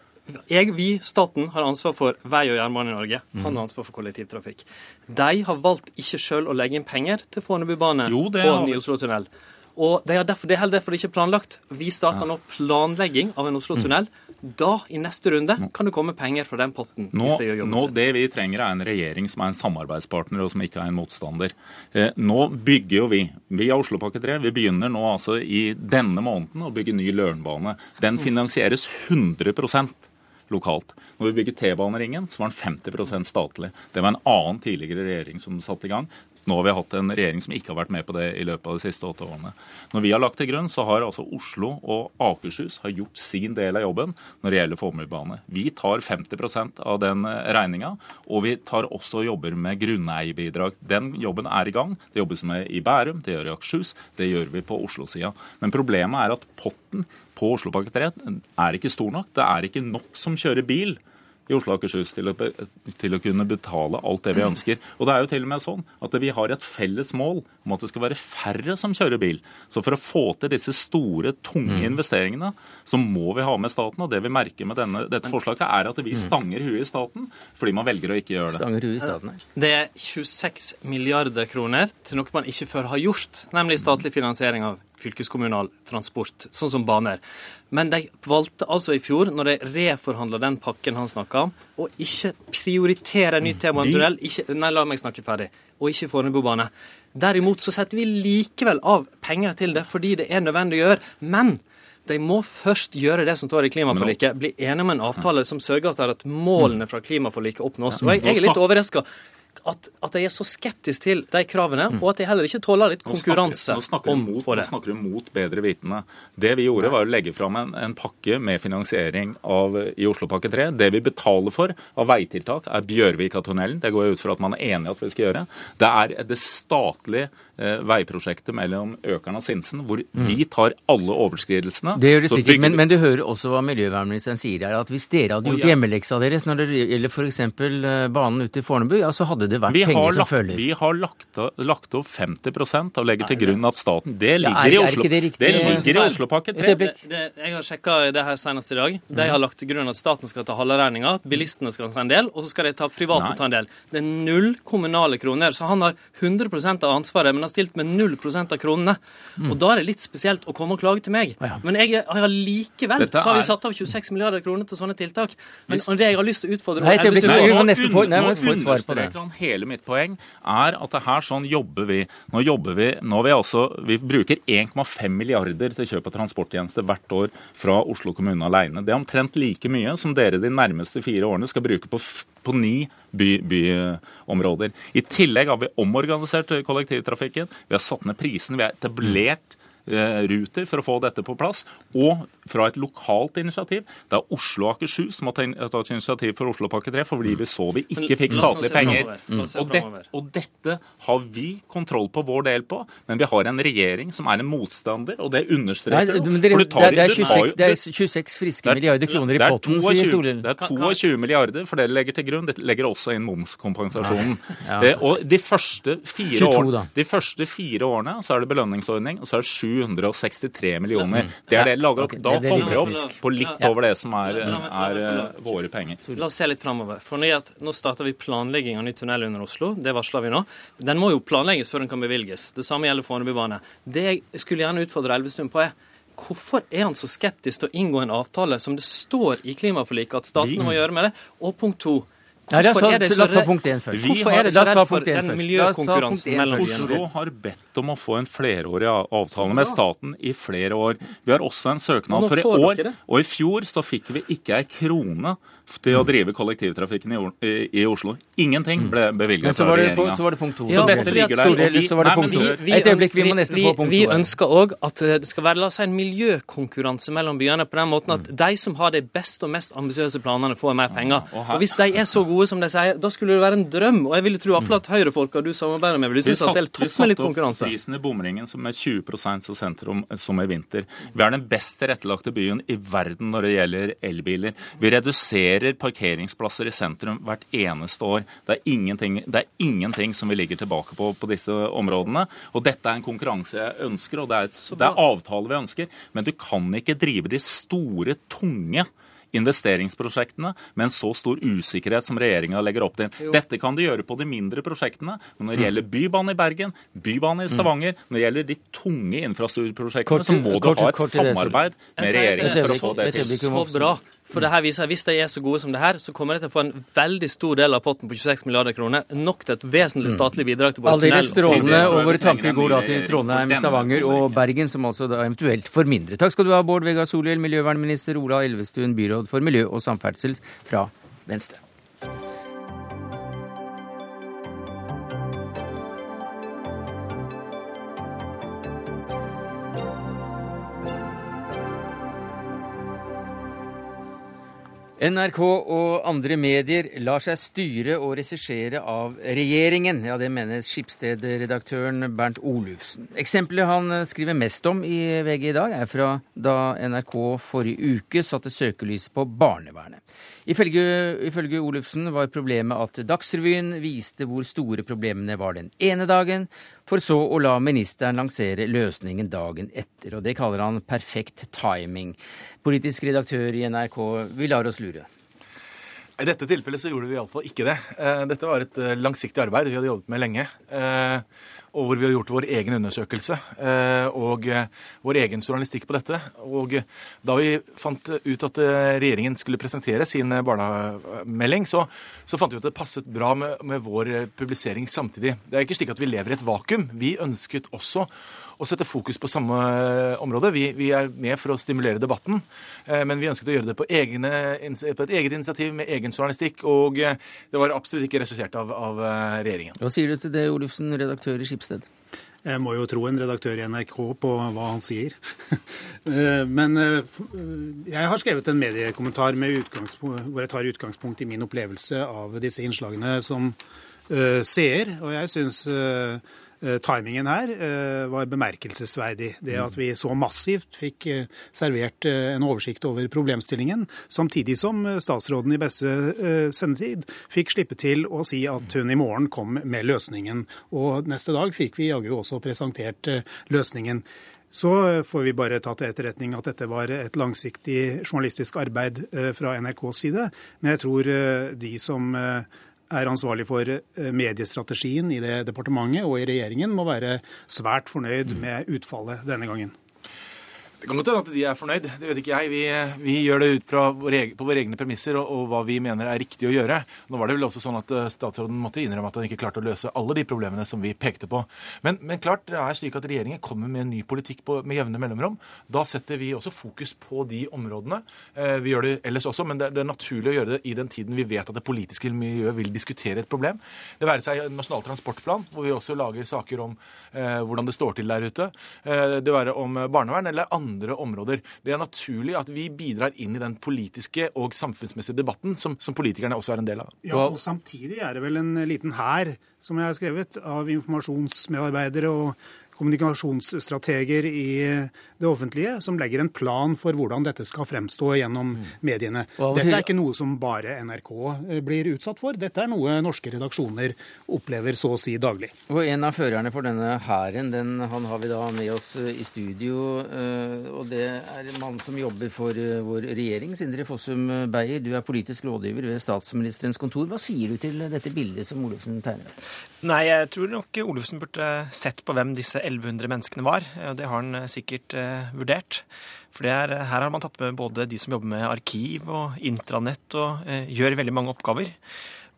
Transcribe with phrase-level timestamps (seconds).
[0.47, 3.23] jeg, vi, staten, har ansvar for vei og jernbane i Norge.
[3.43, 4.63] Han har ansvar for kollektivtrafikk.
[5.11, 9.27] De har valgt ikke sjøl å legge inn penger til Fornebubane og ny Oslo-tunnel.
[9.77, 11.57] Og det er, derfor, det er heller derfor det ikke er planlagt.
[11.73, 14.09] Vi starter nå planlegging av en Oslo-tunnel.
[14.43, 17.07] Da, i neste runde, kan det komme penger fra den potten.
[17.15, 19.59] Nå, hvis det gjør jobben nå, Det vi trenger, er en regjering som er en
[19.61, 21.55] samarbeidspartner, og som ikke er en motstander.
[21.95, 23.23] Eh, nå bygger jo vi,
[23.55, 27.77] vi via Oslopakke 3, vi begynner nå altså i denne måneden å bygge ny Lørenbane.
[28.03, 30.11] Den finansieres 100%
[30.53, 30.93] lokalt.
[31.19, 33.71] Når vi bygger T-baneringen, så var den 50% statlig.
[33.95, 36.11] Det var en annen tidligere regjering som satte i gang.
[36.49, 38.67] Nå har vi hatt en regjering som ikke har vært med på det i løpet
[38.67, 39.53] av de siste åtte årene.
[39.93, 43.55] Når vi har lagt til grunn, så har altså Oslo og Akershus har gjort sin
[43.59, 45.39] del av jobben når det gjelder formuebane.
[45.47, 47.93] Vi tar 50% av den regninga,
[48.27, 50.75] og vi tar også jobber med grunneierbidrag.
[50.81, 51.95] Den jobben er i gang.
[52.11, 55.31] Det jobbes med i Bærum, det gjør i Akershus, det gjør vi på Oslo-sida.
[55.63, 57.07] Men problemet er at potten
[57.39, 58.11] på Oslopakke 3
[58.67, 59.31] er ikke stor nok.
[59.37, 60.99] Det er ikke nok som kjører bil
[61.53, 62.35] i Oslo og Akershus til å,
[63.01, 64.81] til å, kunne betale alt det vi ønsker.
[64.99, 67.75] Og det er jo til og med sånn at vi har et felles mål om
[67.77, 69.41] at det skal være færre som kjører bil.
[69.73, 71.87] Så for å få til disse store, tunge mm.
[71.91, 72.53] investeringene,
[72.85, 74.03] så må vi ha med staten.
[74.05, 76.23] Og det vi merker med denne, dette forslaget, er at vi mm.
[76.25, 77.29] stanger huet i staten
[77.59, 78.61] fordi man velger å ikke gjøre det.
[78.61, 83.03] Stanger huet i staten, Det er 26 milliarder kroner til noe man ikke før har
[83.03, 87.21] gjort, nemlig statlig finansiering av fylkeskommunal transport, sånn som baner.
[87.75, 91.89] Men de valgte altså i fjor, når de reforhandla den pakken han snakka om, å
[92.03, 94.19] ikke prioritere en ny T-banetunnel.
[94.55, 95.49] Nei, la meg snakke ferdig.
[95.81, 96.69] Og ikke Fornebubane.
[97.13, 101.13] Derimot så setter vi likevel av penger til det fordi det er nødvendig å gjøre.
[101.35, 101.59] Men
[102.11, 104.39] de må først gjøre det som står i klimaforliket.
[104.39, 108.01] Bli enige om en avtale som sørger for at målene fra klimaforliket oppnås.
[108.03, 109.05] Og jeg, jeg er litt overraska
[109.69, 112.01] at, at jeg er så skeptisk til de kravene, mm.
[112.03, 114.93] og at jeg heller ikke tåler litt konkurranse nå snakker, nå snakker om, Nå snakker
[114.93, 116.03] du mot bedre vitende.
[116.35, 120.51] Det vi gjorde, var å legge fram en, en pakke med finansiering av, i Oslopakke
[120.53, 120.71] 3.
[120.79, 123.81] Det vi betaler for av veitiltak, er Bjørvika-tunnelen.
[123.83, 125.47] Det går jeg ut fra at man er enig i at vi skal gjøre.
[125.83, 130.27] Det er det statlige eh, veiprosjektet mellom Økern og Sinsen, hvor mm.
[130.29, 131.97] vi tar alle overskridelsene.
[132.03, 135.09] Det gjør det sikkert, men, men, du hører også hva miljøvernministeren sier her, at hvis
[135.13, 137.41] dere hadde gjort hjemmeleksa deres når det gjelder f.eks.
[137.47, 140.59] Eh, banen ut til Fornebu, ja, så hadde det vært vi penger som følger.
[140.59, 144.77] Vi har lagt, lagt opp 50% og legger til grunn at staten Det ligger er,
[144.77, 145.07] i Oslo.
[145.07, 146.75] Det, det, ligger i Oslopakke 3.
[147.13, 148.99] jeg har sjekka det her senest i dag.
[149.23, 152.05] De har lagt til grunn at staten skal ta halve regninga, at bilistene skal ta
[152.05, 153.39] en del, og så skal de ta private Nei.
[153.39, 153.71] ta en del.
[153.93, 155.57] Det er null kommunale kroner.
[155.57, 158.97] Så han har 100% av ansvaret, men har stilt med null prosent av kronene.
[159.37, 159.53] Mm.
[159.53, 161.37] Og da er det litt spesielt å komme og klage til meg.
[161.41, 161.59] Ja.
[161.65, 165.35] Men jeg har likevel så har vi satt av 26 milliarder kroner til sånne tiltak.
[165.67, 165.89] Men Hvis...
[165.99, 168.55] det jeg har lyst til å utfordre Nei, det må, må, må, må, må, må,
[168.57, 172.01] understreker han hele mitt poeng er at det her sånn jobber vi.
[172.33, 177.17] Nå jobber vi nå vi altså, Vi bruker 1,5 milliarder til kjøp av transporttjenester hvert
[177.17, 178.85] år fra Oslo kommune alene.
[178.85, 182.01] Det er omtrent like mye som dere de nærmeste fire årene skal bruke på,
[182.43, 182.77] på ni
[183.11, 184.75] by, byområder.
[184.95, 187.51] I tillegg har vi omorganisert kollektivtrafikken.
[187.69, 191.35] Vi har satt ned prisen, Vi har etablert Eh, ruter for å få dette på
[191.35, 191.65] plass,
[191.99, 193.85] og fra et lokalt initiativ.
[194.11, 195.37] Det er Oslo og Akershus som har
[195.73, 199.13] tatt initiativ for Oslopakke 3, fordi vi så vi ikke fikk statlige penger.
[199.61, 203.63] Og, det, og, dette har vi kontroll på vår del på, men vi har en
[203.67, 206.23] regjering som er en motstander, og det understreker jo.
[206.23, 210.43] Det, det, er 26, det er 26 friske milliarder kroner i potten, sier Solhjell.
[210.43, 212.49] Det er 22 milliarder, for det legger til grunn.
[212.49, 214.37] Det legger også inn momskompensasjonen.
[214.69, 214.95] Ja.
[215.03, 219.29] Og de første fire, 22, år, de første fire årene så er det belønningsordning, og
[219.29, 221.31] så er det 763 millioner.
[221.49, 222.17] Det er det lager opp.
[222.23, 226.01] Da kommer vi opp på litt over det som er, er eh, våre penger.
[226.17, 227.03] La oss se litt framover.
[227.05, 229.73] For nå starter vi planlegging av ny tunnel under Oslo.
[229.75, 230.45] Det varsler vi nå.
[230.79, 232.51] Den må jo planlegges før den kan bevilges.
[232.57, 233.61] Det samme gjelder Fornebubane.
[233.85, 235.75] Det jeg skulle gjerne utfordre Elvestuen på, er
[236.23, 240.23] hvorfor er han så skeptisk til å inngå en avtale som det står i klimaforliket
[240.23, 241.15] at staten må gjøre med det?
[241.41, 242.01] Og punkt to,
[242.53, 244.03] Nei, la oss ta punkt én først.
[244.05, 246.83] Hvorfor er det så redd for den miljøkonkurransen mellom byene?
[246.83, 251.01] Oslo har bedt om å få en flerårig avtale med staten i flere år.
[251.25, 254.59] Vi har også en søknad for i år, og i fjor så fikk vi ikke
[254.61, 255.37] ei krone
[255.83, 258.17] til å drive kollektivtrafikken i, i Oslo.
[258.41, 260.17] Ingenting ble bevilget fra regjeringa.
[260.19, 260.67] Så var det punkt to.
[260.69, 261.79] Så dette ligger der.
[261.87, 262.43] Så var det punkt to.
[262.67, 263.95] Et øyeblikk, vi må nesten få punkt to.
[263.95, 267.79] Vi ønsker òg at det skal være la oss si, en miljøkonkurranse mellom byene på
[267.79, 271.31] den måten at de som har de beste og mest ambisiøse planene, får mer penger.
[271.41, 274.03] Og hvis de er så gode som de sier, da skulle det være en drøm.
[274.11, 276.73] Og jeg ville tro iallfall at Høyre-folka du samarbeider med, ville synes at det er
[276.75, 277.62] topp med litt konkurranse.
[277.63, 280.87] Vi prisen i bomringen som er 20 så sentrum som i vinter.
[281.13, 284.57] Vi er den best tilrettelagte byen i verden når det gjelder elbiler.
[284.79, 288.27] Vi reduserer parkeringsplasser i sentrum hvert eneste år.
[288.47, 292.27] Det er ingenting, det er ingenting som vi ligger tilbake på på disse områdene.
[292.53, 295.61] Og dette er en konkurranse jeg ønsker, og det er, et, det er avtale vi
[295.61, 296.03] ønsker.
[296.13, 298.87] Men du kan ikke drive de store, tunge
[299.37, 303.11] investeringsprosjektene med en så stor usikkerhet som regjeringa legger opp til.
[303.33, 305.67] Dette kan du gjøre på de mindre prosjektene, men når det mm.
[305.67, 307.55] gjelder bybane i Bergen, bybane i mm.
[307.55, 312.59] Stavanger, når det gjelder de tunge infrastrukturprosjektene, så må du ha et samarbeid med regjeringen
[312.61, 313.37] for å få det til.
[313.43, 313.95] Så bra.
[314.33, 316.37] For det her viser at Hvis de er så gode som det her, så kommer
[316.37, 319.05] de til å få en veldig stor del av potten på 26 milliarder kroner.
[319.13, 320.17] Nok til et vesentlig mm.
[320.17, 324.29] statlig bidrag til både tunnel strålende, og våre tanker går da til Trondheim, Stavanger og
[324.37, 326.21] Bergen, som altså da eventuelt får mindre.
[326.21, 330.39] Takk skal du ha, Bård Vegar Solhjell, miljøvernminister, Ola Elvestuen, byråd for miljø og samferdsel
[330.69, 330.89] fra
[331.29, 331.61] Venstre.
[345.03, 349.99] NRK og andre medier lar seg styre og regissere av regjeringen.
[350.07, 353.09] Ja, det mener Skipsted-redaktøren Bernt Olufsen.
[353.19, 358.23] Eksempelet han skriver mest om i VG i dag, er fra da NRK forrige uke
[358.23, 360.05] satte søkelyset på barnevernet.
[360.47, 360.85] Ifølge,
[361.27, 366.47] ifølge Olufsen var problemet at Dagsrevyen viste hvor store problemene var den ene dagen,
[366.89, 370.19] for så å la ministeren lansere løsningen dagen etter.
[370.19, 372.15] Og det kaller han perfekt timing.
[372.65, 373.99] Politisk redaktør i NRK,
[374.37, 375.07] vi lar oss lure.
[376.21, 377.79] I dette tilfellet så gjorde vi iallfall ikke det.
[377.97, 380.45] Eh, dette var et eh, langsiktig arbeid vi hadde jobbet med lenge.
[380.69, 381.19] Eh,
[381.73, 383.33] og hvor vi har gjort vår egen undersøkelse
[384.13, 386.19] og vår egen journalistikk på dette.
[386.45, 386.75] Og
[387.25, 388.61] da vi fant ut at
[389.01, 391.87] regjeringen skulle presentere sin barnemelding, så,
[392.29, 395.39] så fant vi at det passet bra med, med vår publisering samtidig.
[395.49, 396.91] Det er ikke slik at vi lever i et vakuum.
[396.93, 398.05] Vi ønsket også
[398.59, 400.53] å sette fokus på samme eh, område.
[400.55, 402.43] Vi, vi, er med for å stimulere debatten,
[402.87, 404.33] eh, men vi ønsket å gjøre det på, egne,
[404.83, 407.19] på et eget initiativ med egen journalistikk, og eh,
[407.53, 409.03] det var absolutt ikke ressursert av, av
[409.43, 409.79] regjeringen.
[409.81, 411.87] Hva sier du til det, Olufsen, redaktør i Skipsted?
[412.43, 415.15] Jeg må jo tro en redaktør i NRK på hva han sier.
[416.59, 416.75] Men
[417.87, 423.21] jeg har skrevet en mediekommentar hvor jeg tar utgangspunkt i min opplevelse av disse innslagene
[423.23, 423.53] som
[424.11, 424.91] seer.
[424.99, 425.61] Og jeg syns
[426.63, 429.33] timingen her eh, var bemerkelsesverdig.
[429.43, 435.55] Det at vi så massivt fikk eh, servert en oversikt over problemstillingen, samtidig som statsråden
[435.55, 435.91] i beste
[436.55, 440.45] sendetid fikk slippe til å si at hun i morgen kom med løsningen.
[440.79, 443.11] Og neste dag fikk vi jaggu også presentert
[443.53, 444.03] løsningen.
[444.53, 444.73] Så
[445.09, 449.01] får vi bare ta til etterretning at dette var et langsiktig journalistisk arbeid
[449.39, 450.27] fra NRKs side.
[450.61, 451.09] Men jeg tror
[451.63, 452.13] de som
[452.93, 457.19] er ansvarlig for eh, mediestrategien i det departementet og i regjeringen, må være
[457.51, 459.73] svært fornøyd med utfallet denne gangen.
[460.83, 462.49] Det kan godt hende at de er fornøyd, det vet ikke jeg.
[462.51, 462.61] Vi,
[463.05, 466.09] vi gjør det ut fra våre, på våre egne premisser og, og, hva vi mener
[466.11, 466.81] er riktig å gjøre.
[467.07, 469.63] Nå var det vel også sånn at uh, statsråden måtte innrømme at han ikke klarte
[469.63, 471.45] å løse alle de problemene som vi pekte på.
[471.87, 474.81] Men, men klart det er slik at regjeringen kommer med en ny politikk på, med
[474.81, 475.37] jevne mellomrom.
[475.71, 478.01] Da setter vi også fokus på de områdene.
[478.35, 480.75] Uh, vi gjør det ellers også, men det, det, er naturlig å gjøre det i
[480.81, 483.63] den tiden vi vet at det politiske miljøet vil diskutere et problem.
[484.03, 488.01] Det være seg Nasjonal transportplan, hvor vi også lager saker om eh, hvordan det står
[488.01, 488.51] til der ute.
[488.83, 491.43] det være om barnevern eller andre andre områder.
[491.65, 495.97] Det er naturlig at vi bidrar inn i den politiske og samfunnsmessige debatten som, som
[495.97, 496.93] politikerne også er en del av.
[497.07, 502.11] Ja, og Samtidig er det vel en liten hær som jeg har skrevet, av informasjonsmedarbeidere
[502.11, 502.33] og
[502.79, 508.65] kommunikasjonsstrateger i det offentlige som legger en plan for hvordan dette skal fremstå gjennom Mm.
[508.83, 509.27] mediene.
[509.39, 511.11] Dette er ikke noe som bare NRK
[511.49, 512.33] eh, blir utsatt for.
[512.35, 513.95] Dette er noe norske redaksjoner
[514.29, 515.51] opplever så å si daglig.
[515.71, 519.13] Og en av førerne for denne hæren, den han har vi da med oss eh,
[519.15, 520.01] i studio.
[520.01, 523.55] eh, Og det er en mann som jobber for vår regjering.
[523.57, 527.07] Sindre Fossum Beyer, du er politisk rådgiver ved statsministerens kontor.
[527.07, 529.31] Hva sier du til dette bildet som Olufsen tegner?
[529.83, 533.67] Nei, jeg tror nok Olufsen burde sett på hvem disse 1100 menneskene var.
[533.91, 535.83] og Det har han eh, sikkert eh, vurdert.
[536.33, 539.39] For det er, her har man tatt med både de som jobber med arkiv og
[539.45, 541.73] intranett og eh, gjør veldig mange oppgaver.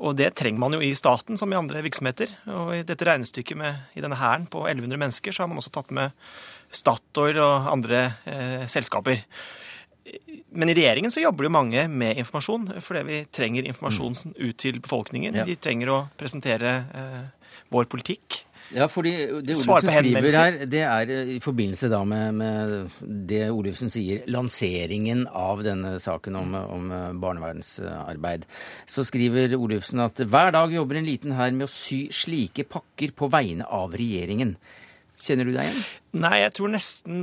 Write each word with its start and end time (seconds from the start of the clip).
Og 0.04 0.16
det 0.18 0.32
trenger 0.34 0.58
man 0.58 0.74
jo 0.74 0.80
i 0.82 0.94
staten 0.98 1.38
som 1.38 1.52
i 1.52 1.58
andre 1.58 1.82
virksomheter. 1.84 2.32
Og 2.50 2.72
i 2.74 2.82
dette 2.86 3.06
regnestykket 3.06 3.58
med, 3.58 3.84
i 3.94 4.02
denne 4.02 4.18
hæren 4.18 4.48
på 4.50 4.64
1100 4.66 4.98
mennesker, 4.98 5.34
så 5.34 5.44
har 5.44 5.52
man 5.52 5.62
også 5.62 5.72
tatt 5.76 5.94
med 5.94 6.16
Statoil 6.74 7.38
og 7.38 7.68
andre 7.70 8.00
eh, 8.26 8.64
selskaper. 8.70 9.22
Men 10.54 10.70
i 10.70 10.74
regjeringen 10.76 11.14
så 11.14 11.22
jobber 11.22 11.46
det 11.46 11.48
jo 11.48 11.56
mange 11.56 11.86
med 11.88 12.18
informasjon, 12.20 12.66
fordi 12.84 13.04
vi 13.08 13.20
trenger 13.32 13.70
informasjon 13.70 14.34
ut 14.34 14.58
til 14.60 14.82
befolkningen. 14.82 15.38
Ja. 15.40 15.46
Vi 15.48 15.56
trenger 15.56 15.92
å 15.94 16.00
presentere 16.18 16.74
eh, 16.90 17.54
vår 17.72 17.88
politikk. 17.90 18.42
Ja, 18.72 18.86
fordi 18.88 19.12
det 19.44 19.56
Olufsen 19.58 19.90
skriver 19.90 20.36
her, 20.38 20.56
det 20.70 20.80
er 20.82 21.10
eh, 21.12 21.32
i 21.36 21.40
forbindelse 21.42 21.90
da 21.92 22.00
med, 22.08 22.38
med 22.38 22.94
det 23.28 23.42
Olufsen 23.52 23.92
sier, 23.92 24.22
lanseringen 24.30 25.26
av 25.28 25.60
denne 25.66 25.96
saken 26.02 26.38
om, 26.40 26.56
om 26.56 26.88
eh, 26.94 27.10
barnevernsarbeid. 27.20 28.46
Så 28.88 29.04
skriver 29.04 29.56
Olufsen 29.58 30.00
at 30.06 30.22
hver 30.24 30.54
dag 30.56 30.72
jobber 30.72 31.00
en 31.00 31.08
liten 31.08 31.36
hær 31.36 31.52
med 31.52 31.68
å 31.68 31.72
sy 31.72 32.06
slike 32.14 32.64
pakker 32.70 33.12
på 33.16 33.28
vegne 33.32 33.68
av 33.68 33.94
regjeringen. 33.98 34.56
Kjenner 35.20 35.46
du 35.46 35.54
deg 35.54 35.68
igjen? 35.68 35.84
Nei, 36.24 36.38
jeg 36.42 36.56
tror 36.56 36.72
nesten 36.72 37.20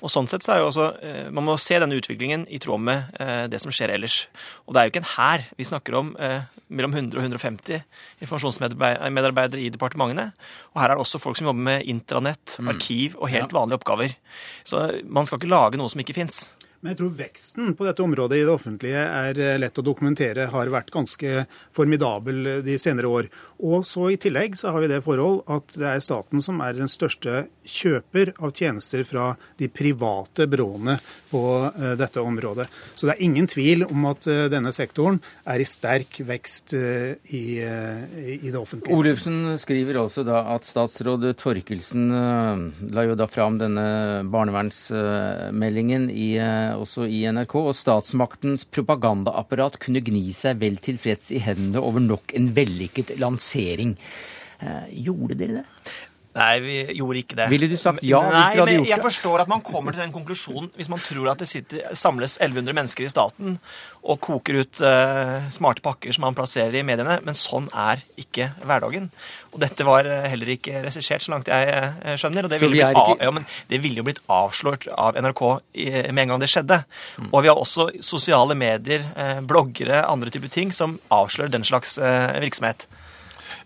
Og 0.00 0.08
sånn 0.08 0.28
sett 0.30 0.44
så 0.44 0.54
er 0.54 0.62
jo 0.62 0.68
også, 0.70 0.86
eh, 1.04 1.30
Man 1.30 1.44
må 1.44 1.56
se 1.60 1.78
denne 1.78 1.96
utviklingen 1.96 2.46
i 2.48 2.58
tråd 2.58 2.80
med 2.80 3.20
eh, 3.20 3.46
det 3.52 3.60
som 3.60 3.72
skjer 3.72 3.92
ellers. 3.94 4.28
Og 4.66 4.74
det 4.74 4.80
er 4.80 4.86
jo 4.86 4.92
ikke 4.94 5.02
en 5.04 5.12
hær. 5.16 5.44
Vi 5.58 5.68
snakker 5.68 5.96
om 5.98 6.14
eh, 6.18 6.42
mellom 6.68 6.94
100 6.94 7.18
og 7.18 7.24
150 7.24 7.82
informasjonsmedarbeidere 8.24 9.60
i 9.60 9.72
departementene. 9.72 10.30
Og 10.72 10.80
her 10.80 10.90
er 10.90 10.96
det 10.96 11.04
også 11.04 11.20
folk 11.20 11.36
som 11.36 11.50
jobber 11.50 11.66
med 11.68 11.84
intranett, 11.84 12.56
mm. 12.58 12.72
arkiv 12.72 13.18
og 13.20 13.32
helt 13.32 13.52
vanlige 13.52 13.80
oppgaver. 13.80 14.16
Så 14.64 14.86
man 15.04 15.28
skal 15.28 15.40
ikke 15.40 15.52
lage 15.52 15.80
noe 15.80 15.92
som 15.92 16.00
ikke 16.00 16.16
fins. 16.16 16.48
Men 16.80 16.94
jeg 16.94 16.98
tror 17.02 17.16
veksten 17.18 17.74
på 17.76 17.84
dette 17.84 18.00
området 18.00 18.38
i 18.40 18.44
det 18.46 18.52
offentlige 18.54 19.00
er 19.04 19.36
eh, 19.36 19.58
lett 19.60 19.76
å 19.76 19.84
dokumentere, 19.84 20.46
har 20.48 20.70
vært 20.72 20.92
ganske 20.94 21.42
formidabel 21.76 22.38
eh, 22.48 22.62
de 22.64 22.78
senere 22.80 23.10
år. 23.10 23.28
Og 23.60 23.84
så 23.84 24.06
I 24.14 24.16
tillegg 24.20 24.56
så 24.56 24.72
har 24.72 24.80
vi 24.80 24.88
det 24.88 25.02
forhold 25.04 25.42
at 25.52 25.76
det 25.76 25.90
er 25.90 26.00
staten 26.04 26.40
som 26.40 26.62
er 26.64 26.78
den 26.78 26.88
største 26.88 27.44
kjøper 27.68 28.32
av 28.40 28.54
tjenester 28.56 29.04
fra 29.04 29.34
de 29.60 29.68
private 29.68 30.48
byråene 30.48 30.96
på 31.30 31.42
uh, 31.70 31.92
dette 31.98 32.22
området. 32.22 32.66
Så 32.94 33.06
det 33.06 33.14
er 33.14 33.24
ingen 33.26 33.48
tvil 33.50 33.84
om 33.86 34.08
at 34.10 34.26
uh, 34.30 34.46
denne 34.52 34.72
sektoren 34.74 35.20
er 35.48 35.62
i 35.62 35.68
sterk 35.68 36.20
vekst 36.26 36.74
uh, 36.76 37.14
i, 37.30 37.44
i, 37.60 38.50
det 38.50 38.58
offentlige. 38.58 38.94
Olufsen 38.96 39.56
skriver 39.60 40.00
altså 40.02 40.24
da 40.26 40.42
at 40.54 40.66
statsråd 40.68 41.28
Torkelsen 41.40 42.08
la 42.90 43.04
jo 43.06 43.16
da 43.18 43.26
fram 43.30 43.58
denne 43.60 43.84
barnevernsmeldingen 44.30 46.08
i 46.10 46.28
også 46.40 47.06
i 47.06 47.22
NRK, 47.30 47.54
og 47.60 47.76
statsmaktens 47.76 48.66
propagandaapparat 48.68 49.78
kunne 49.82 50.02
gni 50.04 50.28
seg 50.36 50.60
vel 50.62 50.78
tilfreds 50.82 51.30
i 51.36 51.40
hendene 51.44 51.82
over 51.82 52.02
nok 52.02 52.34
en 52.36 52.50
vellykket 52.56 53.16
lansering. 53.22 53.96
Eh, 54.60 54.88
gjorde 55.06 55.38
dere 55.40 55.60
det? 55.60 55.92
Nei, 56.30 56.60
vi 56.62 56.74
gjorde 56.94 57.18
ikke 57.24 57.36
det. 57.40 57.46
Ville 57.50 57.66
du 57.66 57.74
sagt 57.80 58.04
ja 58.06 58.20
Nei, 58.22 58.30
hvis 58.36 58.52
dere 58.54 58.62
hadde 58.62 58.74
gjort 58.76 58.84
det? 58.86 58.90
Jeg 58.92 59.02
forstår 59.02 59.42
at 59.42 59.48
man 59.50 59.62
kommer 59.66 59.96
til 59.96 60.04
den 60.04 60.12
konklusjonen 60.14 60.68
hvis 60.78 60.90
man 60.92 61.02
tror 61.02 61.32
at 61.32 61.40
det 61.42 61.48
sitter, 61.50 61.88
samles 61.98 62.36
1100 62.38 62.76
mennesker 62.76 63.06
i 63.06 63.10
staten 63.10 63.56
og 64.00 64.20
koker 64.22 64.60
ut 64.62 64.82
uh, 64.86 65.48
smarte 65.52 65.82
pakker 65.84 66.14
som 66.14 66.24
man 66.28 66.36
plasserer 66.38 66.78
i 66.78 66.84
mediene, 66.86 67.18
men 67.26 67.36
sånn 67.36 67.66
er 67.74 68.00
ikke 68.20 68.46
hverdagen. 68.62 69.10
Og 69.50 69.58
dette 69.60 69.84
var 69.84 70.06
eh, 70.08 70.28
heller 70.30 70.52
ikke 70.54 70.80
regissert, 70.86 71.24
så 71.26 71.34
langt 71.34 71.50
jeg 71.50 71.74
uh, 71.74 72.14
skjønner. 72.14 72.46
Og 72.46 72.54
det 72.54 72.60
ville, 72.62 72.78
blitt, 72.78 72.96
ikke... 73.02 73.26
ja, 73.26 73.66
det 73.74 73.82
ville 73.82 74.00
jo 74.00 74.06
blitt 74.06 74.22
avslørt 74.30 74.86
av 74.94 75.18
NRK 75.20 75.42
i, 75.82 75.88
med 76.14 76.22
en 76.22 76.32
gang 76.32 76.40
det 76.40 76.48
skjedde. 76.54 76.80
Mm. 77.18 77.28
Og 77.28 77.44
vi 77.44 77.50
har 77.50 77.60
også 77.60 77.90
sosiale 78.06 78.56
medier, 78.56 79.04
bloggere, 79.44 80.00
andre 80.06 80.32
typer 80.32 80.54
ting 80.54 80.72
som 80.72 80.96
avslører 81.12 81.52
den 81.52 81.66
slags 81.66 81.98
virksomhet. 82.00 82.86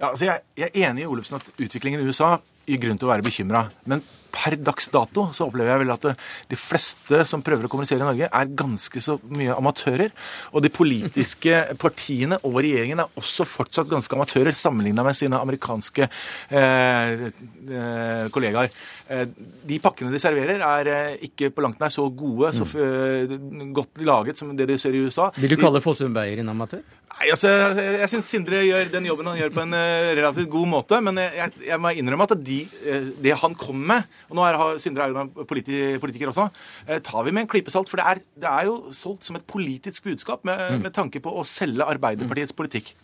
Ja, 0.01 0.11
altså 0.11 0.27
jeg, 0.27 0.43
jeg, 0.59 0.73
er 0.73 0.91
enig 0.91 1.05
i 1.05 1.09
Olufsen 1.09 1.39
at 1.39 1.53
utviklingen 1.55 2.03
i 2.03 2.09
USA 2.09 2.39
grunn 2.67 3.01
til 3.01 3.09
å 3.09 3.15
være 3.15 3.27
bekymra. 3.27 3.67
Men 3.91 4.03
per 4.35 4.57
dags 4.59 4.89
dato 4.93 5.29
så 5.35 5.47
opplever 5.47 5.71
jeg 5.71 5.83
vel 5.85 5.93
at 5.95 6.07
de 6.51 6.59
fleste 6.59 7.21
som 7.29 7.43
prøver 7.45 7.67
å 7.67 7.71
kommunisere 7.71 8.03
i 8.03 8.07
Norge, 8.07 8.29
er 8.29 8.55
ganske 8.59 9.03
så 9.03 9.17
mye 9.37 9.55
amatører. 9.55 10.11
Og 10.53 10.65
de 10.65 10.73
politiske 10.75 11.61
partiene 11.85 12.41
og 12.43 12.59
regjeringen 12.59 13.05
er 13.05 13.21
også 13.21 13.47
fortsatt 13.49 13.91
ganske 13.91 14.19
amatører 14.19 14.57
sammenligna 14.59 15.07
med 15.07 15.19
sine 15.19 15.41
amerikanske 15.41 16.09
eh, 16.09 17.29
eh, 17.31 18.27
kollegaer. 18.35 18.75
Eh, 19.05 19.27
de 19.71 19.81
pakkene 19.85 20.13
de 20.15 20.23
serverer, 20.23 20.65
er 20.65 20.93
eh, 20.93 21.29
ikke 21.29 21.53
på 21.55 21.65
langt 21.65 21.81
nær 21.83 21.93
så 21.95 22.09
gode, 22.11 22.51
så 22.57 22.67
mm. 22.67 23.71
godt 23.77 24.03
laget 24.05 24.41
som 24.41 24.53
det 24.57 24.69
de 24.71 24.81
ser 24.81 24.97
i 24.97 25.05
USA. 25.05 25.31
Vil 25.39 25.55
du 25.55 25.61
kalle 25.61 25.83
Fossum 25.85 26.15
Beyer 26.17 26.43
en 26.43 26.53
amatør? 26.55 26.83
Nei, 27.15 27.29
altså, 27.31 27.51
Jeg, 27.79 27.99
jeg 28.03 28.11
syns 28.11 28.31
Sindre 28.33 28.61
gjør 28.67 28.91
den 28.93 29.07
jobben 29.09 29.29
han 29.31 29.39
gjør 29.39 29.53
på 29.55 29.63
en 29.63 29.77
uh, 29.77 30.11
relativt 30.19 30.51
god 30.51 30.69
måte. 30.71 30.99
Men 31.05 31.21
jeg, 31.23 31.55
jeg 31.69 31.81
må 31.81 31.95
innrømme 31.95 32.27
at 32.27 32.35
de, 32.47 32.59
uh, 32.89 33.09
det 33.23 33.37
han 33.41 33.57
kommer 33.59 33.87
med 33.93 34.11
Og 34.29 34.39
nå 34.39 34.47
er, 34.49 34.61
Sindre 34.83 35.07
er 35.07 35.15
jo 35.15 35.47
politi, 35.49 35.81
politiker 36.03 36.33
også. 36.33 36.49
Uh, 36.89 36.99
tar 36.99 37.25
vi 37.27 37.35
med 37.35 37.47
en 37.47 37.51
klype 37.55 37.73
salt. 37.73 37.91
For 37.91 38.03
det 38.03 38.09
er, 38.11 38.23
det 38.45 38.51
er, 38.51 38.69
jo 38.69 38.93
solgt 38.95 39.29
som 39.29 39.39
et 39.39 39.47
politisk 39.47 40.11
budskap 40.11 40.45
med, 40.49 40.59
mm. 40.59 40.85
med 40.89 40.97
tanke 40.97 41.23
på 41.25 41.33
å 41.33 41.47
selge 41.49 41.87
Arbeiderpartiets 41.95 42.57
politikk. 42.57 42.95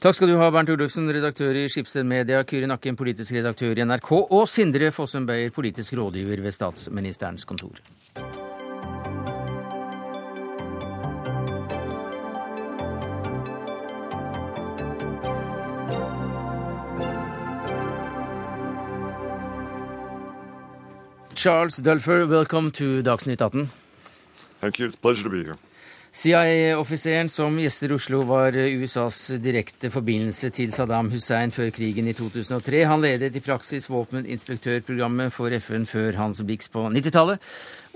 Takk 0.00 0.16
skal 0.16 0.32
du 0.32 0.38
ha, 0.40 0.48
Bernt 0.52 0.72
Olufsen, 0.72 1.08
redaktør 1.12 1.56
i 1.56 1.66
Skipsted 1.70 2.08
Media, 2.08 2.42
Kyrre 2.48 2.68
Nakken, 2.68 2.98
politisk 2.98 3.36
redaktør 3.36 3.78
i 3.78 3.86
NRK, 3.86 4.12
og 4.32 4.44
Sindre 4.50 4.90
Fossum 4.96 5.28
Beyer, 5.28 5.52
politisk 5.54 5.96
rådgiver 6.00 6.42
ved 6.44 6.56
statsministerens 6.56 7.46
kontor. 7.48 7.80
Charles 21.40 21.78
Dulfer, 21.78 22.28
welcome 22.28 22.70
to 22.72 23.02
Dagsnytt 23.02 23.40
18. 23.40 23.70
Thank 24.60 24.78
you. 24.78 24.84
It's 24.84 24.94
a 24.94 24.98
pleasure 24.98 25.24
to 25.24 25.30
be 25.30 25.42
here. 25.42 25.56
CIA-offiseren 26.12 27.28
som 27.28 27.54
gjester 27.58 27.92
Oslo, 27.94 28.24
var 28.26 28.56
USAs 28.56 29.18
direkte 29.38 29.92
forbindelse 29.94 30.48
til 30.50 30.72
Saddam 30.74 31.06
Hussein 31.12 31.52
før 31.54 31.68
krigen 31.70 32.08
i 32.10 32.14
2003. 32.18 32.80
Han 32.90 33.04
ledet 33.04 33.36
i 33.38 33.42
praksis 33.44 33.86
våpeninspektørprogrammet 33.86 35.30
for 35.30 35.54
FN 35.62 35.86
før 35.86 36.18
Hans 36.18 36.42
Blix 36.42 36.66
på 36.72 36.82
90-tallet. 36.90 37.38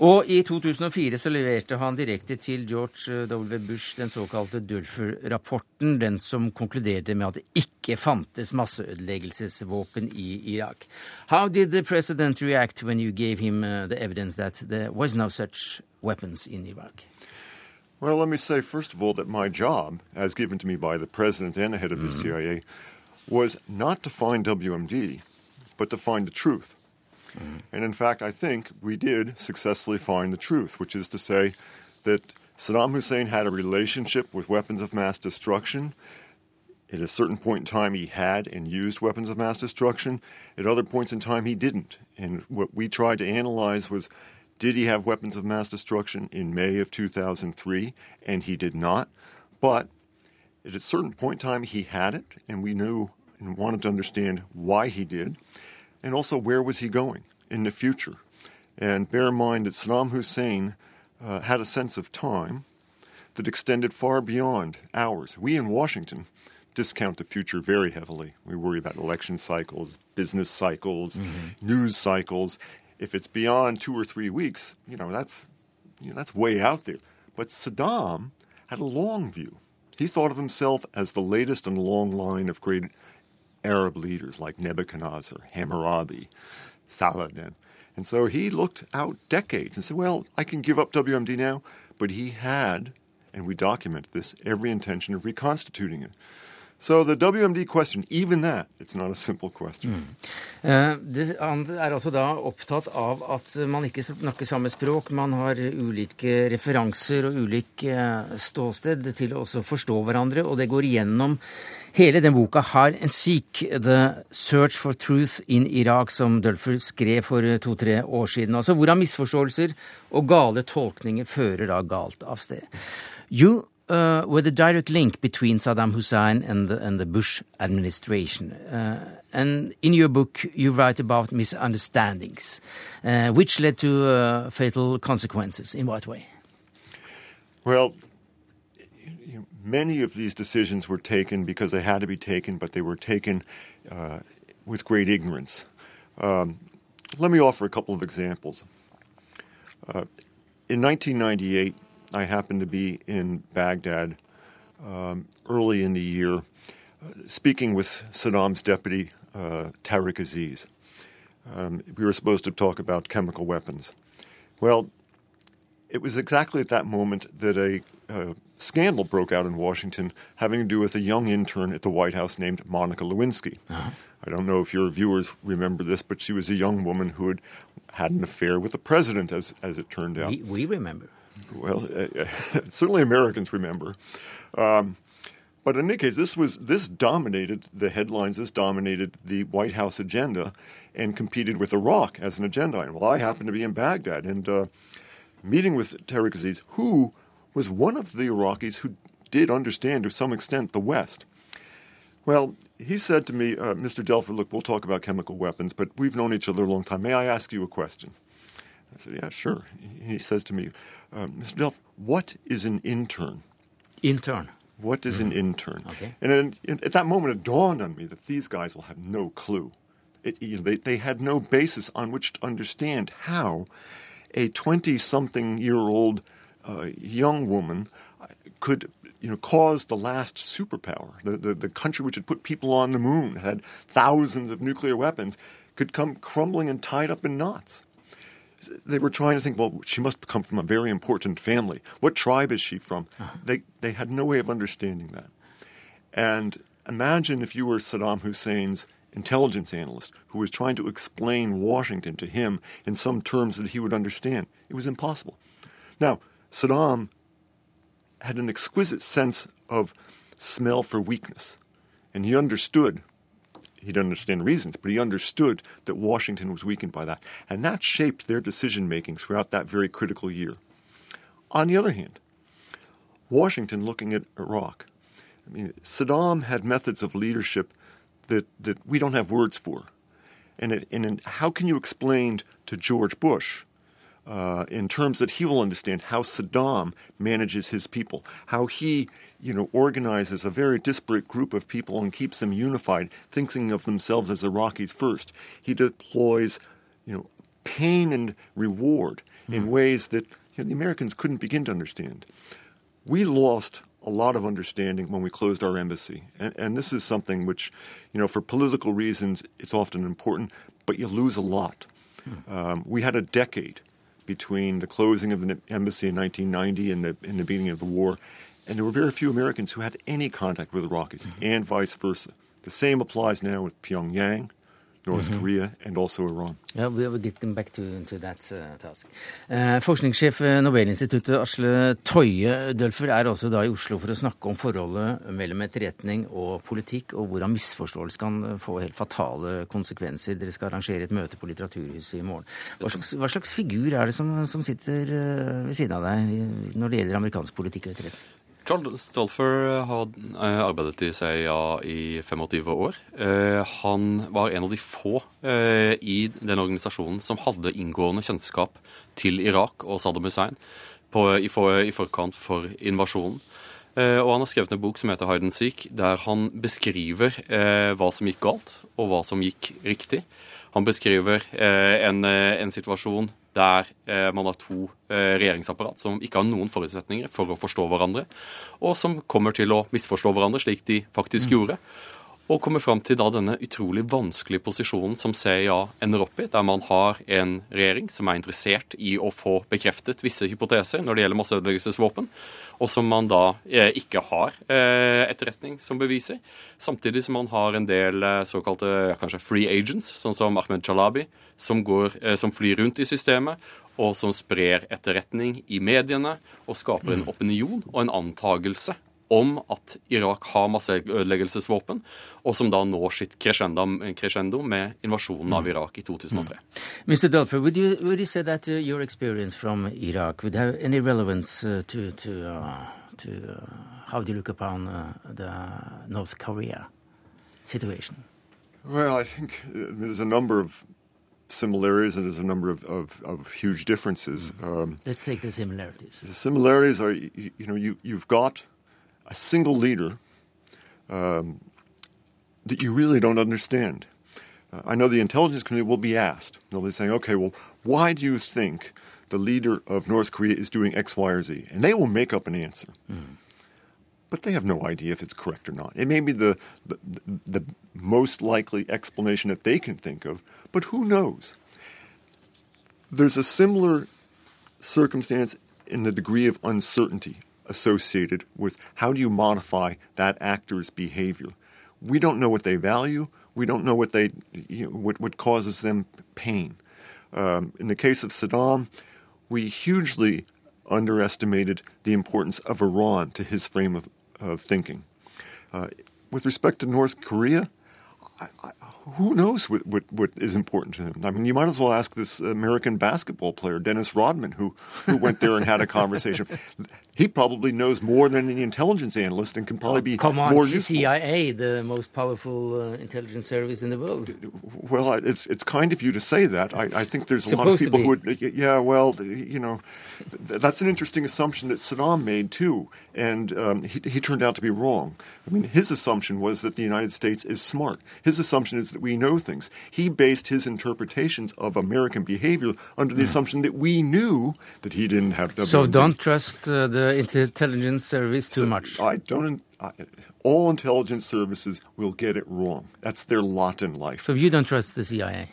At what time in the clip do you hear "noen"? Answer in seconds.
376.49-376.73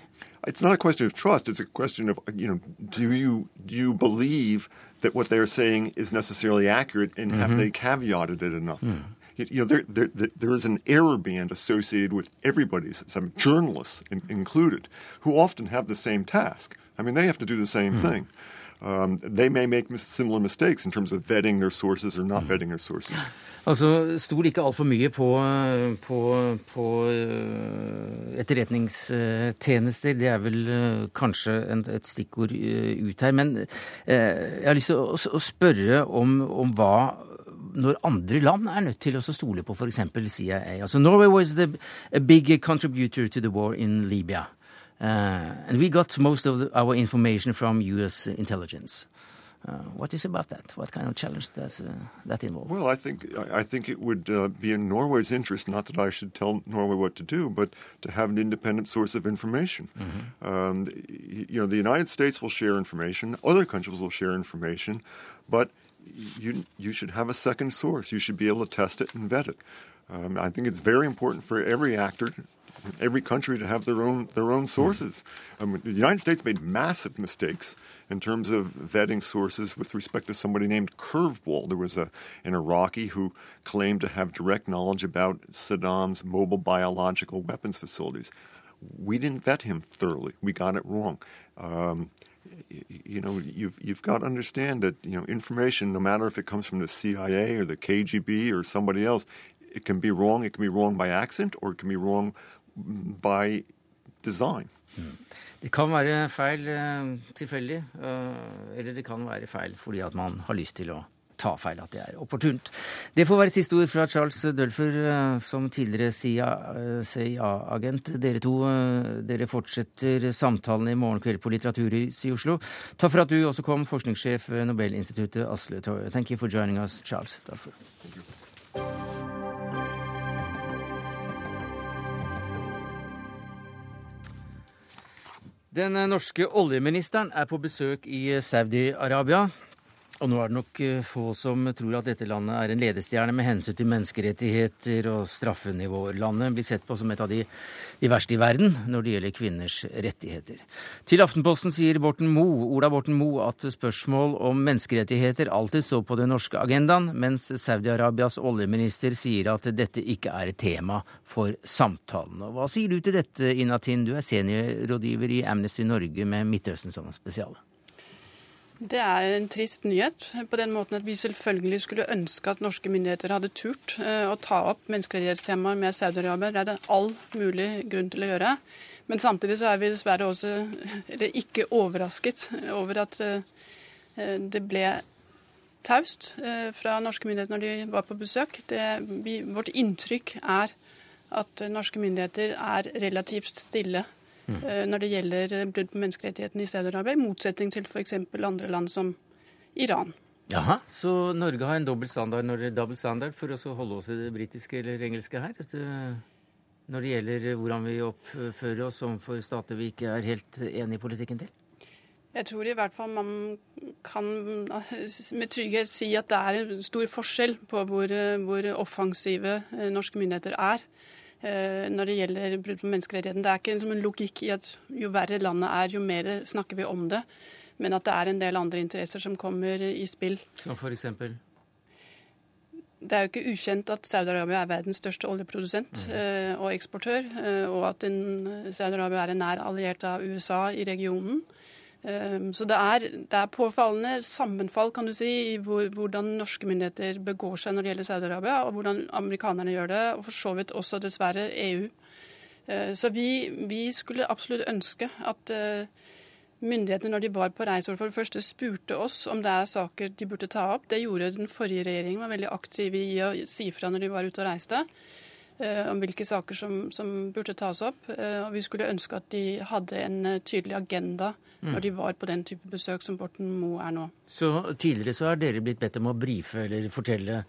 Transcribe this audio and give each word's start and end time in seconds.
It's 0.47 0.61
not 0.61 0.73
a 0.73 0.77
question 0.77 1.05
of 1.05 1.13
trust. 1.13 1.47
It's 1.47 1.59
a 1.59 1.65
question 1.65 2.09
of 2.09 2.19
you 2.35 2.47
know, 2.47 2.59
do 2.89 3.11
you 3.11 3.49
do 3.65 3.75
you 3.75 3.93
believe 3.93 4.69
that 5.01 5.13
what 5.13 5.29
they're 5.29 5.45
saying 5.45 5.93
is 5.95 6.11
necessarily 6.11 6.67
accurate, 6.67 7.11
and 7.17 7.31
have 7.31 7.51
mm-hmm. 7.51 7.59
they 7.59 7.71
caveated 7.71 8.41
it 8.41 8.53
enough? 8.53 8.81
You, 8.81 9.03
you 9.49 9.65
know, 9.65 9.65
there, 9.65 9.83
there, 10.13 10.29
there 10.35 10.53
is 10.53 10.65
an 10.65 10.79
error 10.85 11.17
band 11.17 11.51
associated 11.51 12.13
with 12.13 12.29
everybody's, 12.43 13.03
some 13.07 13.33
journalists 13.37 14.03
in, 14.11 14.21
included, 14.29 14.87
who 15.21 15.37
often 15.37 15.67
have 15.67 15.87
the 15.87 15.95
same 15.95 16.25
task. 16.25 16.77
I 16.99 17.03
mean, 17.03 17.15
they 17.15 17.25
have 17.25 17.37
to 17.39 17.45
do 17.45 17.57
the 17.57 17.65
same 17.65 17.97
thing. 17.97 18.27
Um, 18.83 19.19
they 19.21 19.47
may 19.47 19.67
make 19.67 19.85
similar 19.95 20.39
mistakes 20.39 20.85
in 20.85 20.91
terms 20.91 21.11
of 21.11 21.21
vetting 21.27 21.59
their 21.59 21.69
sources 21.69 22.17
or 22.17 22.23
not 22.23 22.47
vetting 22.47 22.69
their 22.69 22.79
sources. 22.79 23.27
Altså, 23.69 24.17
Stol 24.17 24.47
ikke 24.49 24.63
altfor 24.65 24.87
mye 24.89 25.11
på, 25.13 25.27
på, 26.01 26.19
på 26.73 26.85
eh, 27.13 28.39
etterretningstjenester. 28.41 30.15
Det 30.17 30.31
er 30.33 30.41
vel 30.41 30.57
eh, 30.65 31.03
kanskje 31.13 31.59
en, 31.69 31.85
et 31.93 32.09
stikkord 32.09 32.55
eh, 32.57 32.97
ut 33.05 33.21
her. 33.21 33.35
Men 33.37 33.53
jeg 34.07 34.65
har 34.65 34.73
lyst 34.73 34.89
til 34.89 34.97
å 34.97 35.43
spørre 35.45 36.01
om, 36.09 36.39
om 36.41 36.73
hva 36.73 36.95
når 37.73 37.99
andre 38.03 38.39
land 38.39 38.67
er 38.69 38.79
nødt 38.79 38.99
til 38.99 39.17
å 39.17 39.21
stole 39.21 39.63
på 39.63 39.73
f.eks. 39.73 39.99
CIA. 40.25 40.81
Altså, 40.81 40.99
Norway 40.99 41.27
was 41.27 41.55
the, 41.55 41.69
a 42.11 42.19
big 42.19 42.61
contributor 42.61 43.27
to 43.27 43.41
the 43.41 43.49
war 43.49 43.73
in 43.73 44.09
Libya. 44.09 44.47
Uh, 45.01 45.55
and 45.67 45.79
we 45.79 45.89
got 45.89 46.17
most 46.19 46.45
of 46.45 46.59
the, 46.59 46.69
our 46.77 46.93
information 46.93 47.53
from 47.53 47.81
U.S. 47.81 48.27
intelligence. 48.27 49.07
Uh, 49.67 49.73
what 49.95 50.13
is 50.13 50.25
about 50.25 50.49
that? 50.49 50.75
What 50.75 50.91
kind 50.91 51.07
of 51.07 51.15
challenge 51.15 51.53
does 51.53 51.81
uh, 51.81 51.91
that 52.25 52.43
involve? 52.43 52.69
Well, 52.69 52.87
I 52.87 52.95
think 52.95 53.27
I 53.51 53.61
think 53.61 53.89
it 53.89 53.99
would 53.99 54.27
uh, 54.27 54.47
be 54.47 54.71
in 54.71 54.89
Norway's 54.89 55.31
interest, 55.31 55.67
not 55.67 55.85
that 55.85 55.99
I 55.99 56.09
should 56.09 56.33
tell 56.33 56.63
Norway 56.65 56.95
what 56.95 57.15
to 57.15 57.23
do, 57.23 57.47
but 57.49 57.75
to 58.01 58.11
have 58.11 58.31
an 58.31 58.39
independent 58.39 58.87
source 58.87 59.13
of 59.13 59.27
information. 59.27 59.87
Um, 60.41 60.87
you 61.07 61.61
know, 61.61 61.67
the 61.67 61.77
United 61.77 62.09
States 62.09 62.41
will 62.41 62.49
share 62.49 62.75
information, 62.75 63.35
other 63.43 63.65
countries 63.65 64.01
will 64.01 64.09
share 64.09 64.33
information, 64.33 65.01
but 65.47 65.69
you 66.39 66.65
you 66.77 66.91
should 66.91 67.11
have 67.11 67.29
a 67.29 67.33
second 67.33 67.71
source. 67.71 68.11
You 68.11 68.19
should 68.19 68.37
be 68.37 68.47
able 68.47 68.65
to 68.65 68.75
test 68.75 69.01
it 69.01 69.13
and 69.13 69.29
vet 69.29 69.47
it. 69.47 69.57
Um, 70.09 70.37
I 70.37 70.49
think 70.49 70.67
it's 70.67 70.81
very 70.81 71.05
important 71.05 71.43
for 71.43 71.63
every 71.63 71.95
actor, 71.95 72.33
every 72.99 73.21
country 73.21 73.57
to 73.57 73.65
have 73.65 73.85
their 73.85 74.01
own 74.01 74.27
their 74.35 74.51
own 74.51 74.67
sources. 74.67 75.23
Um, 75.59 75.79
the 75.83 75.91
United 75.91 76.19
States 76.19 76.43
made 76.43 76.61
massive 76.61 77.17
mistakes 77.17 77.75
in 78.09 78.19
terms 78.19 78.49
of 78.49 78.67
vetting 78.67 79.23
sources 79.23 79.77
with 79.77 79.93
respect 79.93 80.27
to 80.27 80.33
somebody 80.33 80.67
named 80.67 80.97
Curveball. 80.97 81.69
There 81.69 81.77
was 81.77 81.95
a 81.95 82.11
an 82.43 82.53
Iraqi 82.53 83.07
who 83.07 83.33
claimed 83.63 84.01
to 84.01 84.09
have 84.09 84.33
direct 84.33 84.67
knowledge 84.67 85.03
about 85.03 85.41
Saddam's 85.51 86.25
mobile 86.25 86.57
biological 86.57 87.41
weapons 87.41 87.77
facilities. 87.77 88.31
We 88.97 89.17
didn't 89.17 89.43
vet 89.43 89.61
him 89.61 89.83
thoroughly. 89.91 90.33
We 90.41 90.53
got 90.53 90.75
it 90.75 90.85
wrong. 90.85 91.19
Um, 91.55 92.09
you 92.69 93.21
know, 93.21 93.39
you've 93.39 93.77
you've 93.81 94.01
got 94.01 94.19
to 94.19 94.25
understand 94.25 94.81
that 94.81 94.95
you 95.03 95.17
know 95.17 95.25
information, 95.25 95.93
no 95.93 95.99
matter 95.99 96.27
if 96.27 96.37
it 96.37 96.45
comes 96.45 96.65
from 96.65 96.79
the 96.79 96.87
CIA 96.87 97.55
or 97.55 97.65
the 97.65 97.77
KGB 97.77 98.51
or 98.53 98.63
somebody 98.63 99.05
else, 99.05 99.25
it 99.73 99.85
can 99.85 99.99
be 99.99 100.11
wrong. 100.11 100.43
It 100.43 100.53
can 100.53 100.61
be 100.61 100.69
wrong 100.69 100.95
by 100.95 101.09
accident, 101.09 101.55
or 101.61 101.71
it 101.71 101.77
can 101.77 101.89
be 101.89 101.95
wrong 101.95 102.33
by 103.21 103.63
design. 104.21 104.69
Det 105.61 105.69
kan 105.71 105.91
være 105.91 106.29
feil 106.29 106.67
eh, 106.67 107.11
tilfeldig, 107.37 107.83
eh, 108.01 108.77
eller 108.77 108.93
det 108.93 109.05
kan 109.05 109.27
være 109.27 109.47
feil 109.47 109.75
fordi 109.77 109.99
at 109.99 110.15
man 110.17 110.39
har 110.47 110.57
lyst 110.57 110.75
til 110.81 110.89
å 110.95 111.03
ta 111.41 111.55
feil, 111.59 111.81
at 111.81 111.91
det 111.93 112.03
er 112.03 112.19
opportunt. 112.21 112.71
Det 113.17 113.25
får 113.27 113.41
være 113.41 113.53
siste 113.53 113.77
ord 113.77 113.89
fra 113.91 114.07
Charles 114.09 114.39
Dølfer, 114.57 114.97
eh, 115.01 115.39
som 115.45 115.69
tidligere 115.73 116.11
CIA 116.15 116.49
CIA-agent. 117.03 118.13
Dere 118.21 118.41
to 118.43 118.55
eh, 118.67 119.09
dere 119.27 119.47
fortsetter 119.49 120.29
samtalen 120.35 120.91
i 120.91 120.97
morgen 120.97 121.21
kveld 121.23 121.41
på 121.41 121.53
Litteraturhuset 121.53 122.29
i 122.29 122.35
Oslo. 122.35 122.59
Takk 122.97 123.15
for 123.15 123.23
at 123.25 123.33
du 123.33 123.39
også 123.47 123.65
kom, 123.65 123.85
forskningssjef 123.89 124.49
ved 124.51 124.69
Nobelinstituttet 124.69 125.47
Asle 125.47 125.81
Toje. 125.81 126.09
Thank 126.09 126.31
you 126.31 126.37
for 126.37 126.51
joining 126.51 126.79
us, 126.81 127.01
Charles 127.05 127.39
Dølfer. 127.47 127.73
Den 135.71 135.95
norske 136.11 136.43
oljeministeren 136.47 137.29
er 137.31 137.45
på 137.47 137.57
besøk 137.63 138.03
i 138.03 138.25
Saudi-Arabia. 138.43 139.45
Og 140.21 140.29
nå 140.29 140.37
er 140.37 140.51
det 140.51 140.53
nok 140.53 140.79
eh, 140.85 141.05
få 141.05 141.31
som 141.33 141.65
tror 141.73 141.95
at 141.97 142.09
dette 142.11 142.27
landet 142.29 142.53
er 142.53 142.71
en 142.71 142.81
ledestjerne 142.83 143.33
med 143.33 143.47
hensyn 143.47 143.77
til 143.77 143.87
menneskerettigheter 143.89 145.07
og 145.09 145.23
straffenivåer. 145.29 146.19
Landet 146.21 146.53
blir 146.53 146.67
sett 146.67 146.85
på 146.85 146.97
som 146.99 147.09
et 147.09 147.23
av 147.23 147.31
de, 147.31 147.39
de 147.97 148.11
verste 148.11 148.35
i 148.35 148.39
verden 148.41 148.75
når 148.91 149.05
det 149.07 149.15
gjelder 149.15 149.33
kvinners 149.33 149.79
rettigheter. 149.89 150.59
Til 151.09 151.25
Aftenposten 151.25 151.73
sier 151.73 151.97
Borten 152.03 152.29
Moe, 152.29 152.67
Ola 152.69 152.91
Borten 152.93 153.17
Moe 153.17 153.47
at 153.47 153.65
spørsmål 153.73 154.37
om 154.51 154.61
menneskerettigheter 154.67 155.49
alltid 155.49 155.87
står 155.89 156.05
på 156.05 156.19
den 156.21 156.29
norske 156.35 156.61
agendaen, 156.61 157.09
mens 157.17 157.49
Saudi-Arabias 157.49 158.37
oljeminister 158.37 159.17
sier 159.17 159.49
at 159.55 159.71
dette 159.73 160.05
ikke 160.05 160.37
er 160.37 160.53
et 160.53 160.61
tema 160.61 161.01
for 161.25 161.57
samtalene. 161.65 162.53
Hva 162.53 162.69
sier 162.69 162.93
du 162.93 163.01
til 163.01 163.17
dette, 163.17 163.55
Inatin? 163.57 164.05
Du 164.05 164.13
er 164.13 164.25
seniorrådgiver 164.25 165.37
i 165.41 165.43
Amnesty 165.49 165.87
Norge 165.87 166.29
med 166.29 166.45
Midtøsten 166.53 166.93
som 166.93 167.09
spesiale. 167.09 167.70
Det 168.81 168.97
er 168.97 169.35
en 169.35 169.43
trist 169.51 169.83
nyhet, 169.85 170.23
på 170.49 170.57
den 170.57 170.71
måten 170.73 170.97
at 170.97 171.03
vi 171.05 171.13
selvfølgelig 171.15 171.83
skulle 171.83 172.07
ønske 172.09 172.49
at 172.49 172.63
norske 172.65 172.89
myndigheter 172.89 173.29
hadde 173.29 173.51
turt 173.53 173.93
eh, 174.01 174.25
å 174.25 174.33
ta 174.41 174.63
opp 174.71 174.87
menneskerettighetstemaer 174.89 175.77
med 175.77 175.93
Saudi-Arabia. 175.93 176.49
Det 176.49 176.61
er 176.63 176.69
det 176.71 176.89
all 176.89 177.11
mulig 177.37 177.67
grunn 177.91 178.09
til 178.09 178.25
å 178.25 178.29
gjøre. 178.31 178.55
Men 179.11 179.21
samtidig 179.21 179.59
så 179.59 179.69
er 179.69 179.83
vi 179.83 179.91
dessverre 179.93 180.31
også 180.31 180.53
eller 181.13 181.37
ikke 181.37 181.67
overrasket 181.77 182.47
over 182.73 183.03
at 183.03 183.19
eh, 183.21 183.45
det 184.49 184.63
ble 184.65 184.87
taust 185.85 186.31
eh, 186.41 186.71
fra 186.73 186.97
norske 187.05 187.29
myndigheter 187.29 187.53
når 187.53 187.65
de 187.67 187.91
var 187.93 188.07
på 188.09 188.17
besøk. 188.17 188.63
Det, 188.71 188.81
vårt 189.53 189.69
inntrykk 189.77 190.39
er 190.41 190.73
at 191.43 191.65
norske 191.69 192.01
myndigheter 192.01 192.57
er 192.57 192.89
relativt 193.05 193.61
stille 193.61 194.07
mm. 194.55 194.65
Eh, 194.67 194.81
når 194.89 195.03
det 195.03 195.11
gjelder 195.11 195.53
eh, 195.57 195.69
brudd 195.69 195.91
på 195.91 196.01
menneskerettighetene 196.01 196.65
i 196.65 196.69
Saudi-Arabia, 196.69 197.15
i 197.15 197.21
motsetning 197.21 197.71
til 197.73 197.87
f.eks. 197.87 198.13
andre 198.33 198.69
land 198.71 198.91
som 198.91 199.13
Iran. 199.75 200.13
Jaha, 200.51 200.81
Så 200.87 201.31
Norge 201.33 201.63
har 201.63 201.79
en 201.79 201.87
dobbel 201.87 202.09
standard, 202.11 202.45
standard 202.99 203.33
for 203.33 203.53
å 203.55 203.75
holde 203.77 204.01
oss 204.01 204.09
i 204.11 204.17
det 204.19 204.33
britiske 204.35 204.81
eller 204.81 205.05
engelske 205.07 205.39
her? 205.39 205.55
Når 206.91 207.05
det 207.05 207.11
gjelder 207.13 207.45
hvordan 207.55 207.87
vi 207.87 208.01
oppfører 208.03 208.81
oss 208.89 208.99
overfor 209.07 209.39
stater 209.45 209.79
vi 209.79 209.93
ikke 209.93 210.11
er 210.11 210.27
helt 210.27 210.59
enig 210.59 210.99
i 210.99 211.03
politikken 211.05 211.39
til? 211.39 211.53
Jeg 212.35 212.47
tror 212.47 212.67
i 212.67 212.75
hvert 212.75 212.93
fall 212.95 213.15
man 213.15 213.31
kan 214.07 214.27
med 214.67 215.47
trygghet 215.51 215.87
si 215.91 216.09
at 216.19 216.27
det 216.31 216.39
er 216.39 216.59
en 216.65 216.83
stor 216.83 217.07
forskjell 217.11 217.57
på 217.71 217.85
hvor, 217.87 218.11
hvor 218.43 218.69
offensive 218.75 219.61
eh, 219.71 219.87
norske 219.91 220.19
myndigheter 220.19 220.59
er 220.59 220.83
Eh, 220.83 221.19
når 221.41 222.05
det 222.05 222.15
gjelder 222.19 222.55
brudd 222.61 222.81
på 222.83 222.89
menneskerettighetene. 222.91 223.41
Det 223.41 223.51
er 223.51 223.61
ikke 223.61 223.73
en 223.77 224.03
logikk 224.03 224.43
i 224.45 224.51
at 224.53 224.67
jo 224.93 225.09
verre 225.13 225.39
landet 225.41 225.71
er, 225.73 225.95
jo 225.95 226.01
mer 226.05 226.29
snakker 226.45 226.77
vi 226.77 226.85
om 226.85 227.07
det. 227.09 227.23
Men 227.81 227.97
at 227.97 228.05
det 228.05 228.13
er 228.13 228.29
en 228.29 228.41
del 228.41 228.59
andre 228.59 228.83
interesser 228.83 229.23
som 229.23 229.37
kommer 229.39 229.81
i 229.81 230.05
spill. 230.09 230.37
Som 230.59 230.77
eksempel? 230.91 231.33
Det 233.01 233.17
er 233.17 233.25
jo 233.25 233.31
ikke 233.31 233.55
ukjent 233.55 233.89
at 233.89 234.05
Saudi-Arabia 234.05 234.59
er 234.61 234.69
verdens 234.69 234.99
største 235.01 235.25
oljeprodusent 235.25 236.03
mm. 236.05 236.11
eh, 236.13 236.51
og 236.61 236.69
eksportør, 236.69 237.25
eh, 237.41 237.65
og 237.65 237.87
at 237.89 238.05
Saudi-Arabia 238.05 239.23
er 239.23 239.33
en 239.33 239.41
nær 239.41 239.63
alliert 239.65 240.05
av 240.05 240.21
USA 240.21 240.67
i 240.69 240.85
regionen. 240.85 241.41
Ehm, 242.03 242.49
så 242.53 242.65
det 242.65 242.77
er, 242.77 243.03
det 243.29 243.37
er, 243.37 243.49
påfallende 243.53 244.23
sammenfall 244.25 244.89
kan 244.93 245.05
du 245.05 245.13
si, 245.13 245.53
i 245.53 245.57
hvordan 245.61 246.33
norske 246.39 246.65
myndigheter 246.65 247.19
begår 247.21 247.59
seg 247.61 247.75
når 247.75 247.85
det 247.85 247.91
gjelder 247.91 248.07
Saudi-Arabia, 248.09 248.61
og 248.65 248.77
hvordan 248.77 249.03
amerikanerne 249.13 249.75
gjør 249.75 249.91
det, 249.91 250.05
og 250.17 250.25
for 250.25 250.37
så 250.37 250.55
vidt 250.57 250.73
også 250.77 251.01
dessverre 251.03 251.49
EU. 251.67 251.87
Ehm, 252.67 252.95
så 252.97 253.13
vi, 253.13 253.27
vi 253.69 253.83
skulle 253.93 254.29
absolutt 254.29 254.65
ønske 254.69 255.11
at 255.29 255.53
eh, 255.53 255.85
myndighetene 256.61 257.13
når 257.13 257.25
de 257.25 257.33
var 257.35 257.53
på 257.53 257.65
reise, 257.69 257.93
for 257.97 258.09
det 258.09 258.17
første 258.17 258.41
spurte 258.45 258.97
oss 258.97 259.23
om 259.29 259.41
det 259.45 259.53
er 259.53 259.69
saker 259.69 260.13
de 260.17 260.29
burde 260.29 260.49
ta 260.49 260.71
opp. 260.75 260.89
Det 260.89 261.03
gjorde 261.03 261.33
den 261.37 261.49
forrige 261.49 261.85
regjeringen, 261.85 262.21
var 262.21 262.33
veldig 262.33 262.49
aktiv 262.53 262.97
i 262.97 263.05
å 263.25 263.33
si 263.49 263.69
fra 263.73 263.93
når 263.93 264.05
de 264.05 264.13
var 264.13 264.25
ute 264.25 264.41
og 264.41 264.49
reiste. 264.49 264.81
Eh, 265.61 265.85
om 265.85 266.01
hvilke 266.01 266.25
saker 266.25 266.57
som, 266.57 266.75
som 266.89 267.29
burde 267.33 267.53
tas 267.53 267.83
opp. 267.85 268.09
Eh, 268.09 268.41
og 268.41 268.55
vi 268.57 268.65
skulle 268.65 268.89
ønske 268.89 269.21
at 269.21 269.29
de 269.33 269.45
hadde 269.69 270.01
en 270.01 270.21
tydelig 270.41 270.79
agenda. 270.81 271.35
Når 271.61 271.83
de 271.85 271.91
var 271.93 272.13
på 272.17 272.25
den 272.29 272.43
type 272.47 272.69
besøk 272.71 273.03
som 273.05 273.17
Borten 273.19 273.49
Moe 273.61 273.81
er 273.85 273.93
nå. 273.93 274.07
Så 274.25 274.49
tidligere 274.73 275.13
så 275.13 275.29
har 275.29 275.41
dere 275.41 275.61
blitt 275.61 275.81
bedt 275.81 275.99
om 276.01 276.09
å 276.09 276.17
brife 276.17 276.65
eller 276.65 276.89
fortelle 276.93 277.43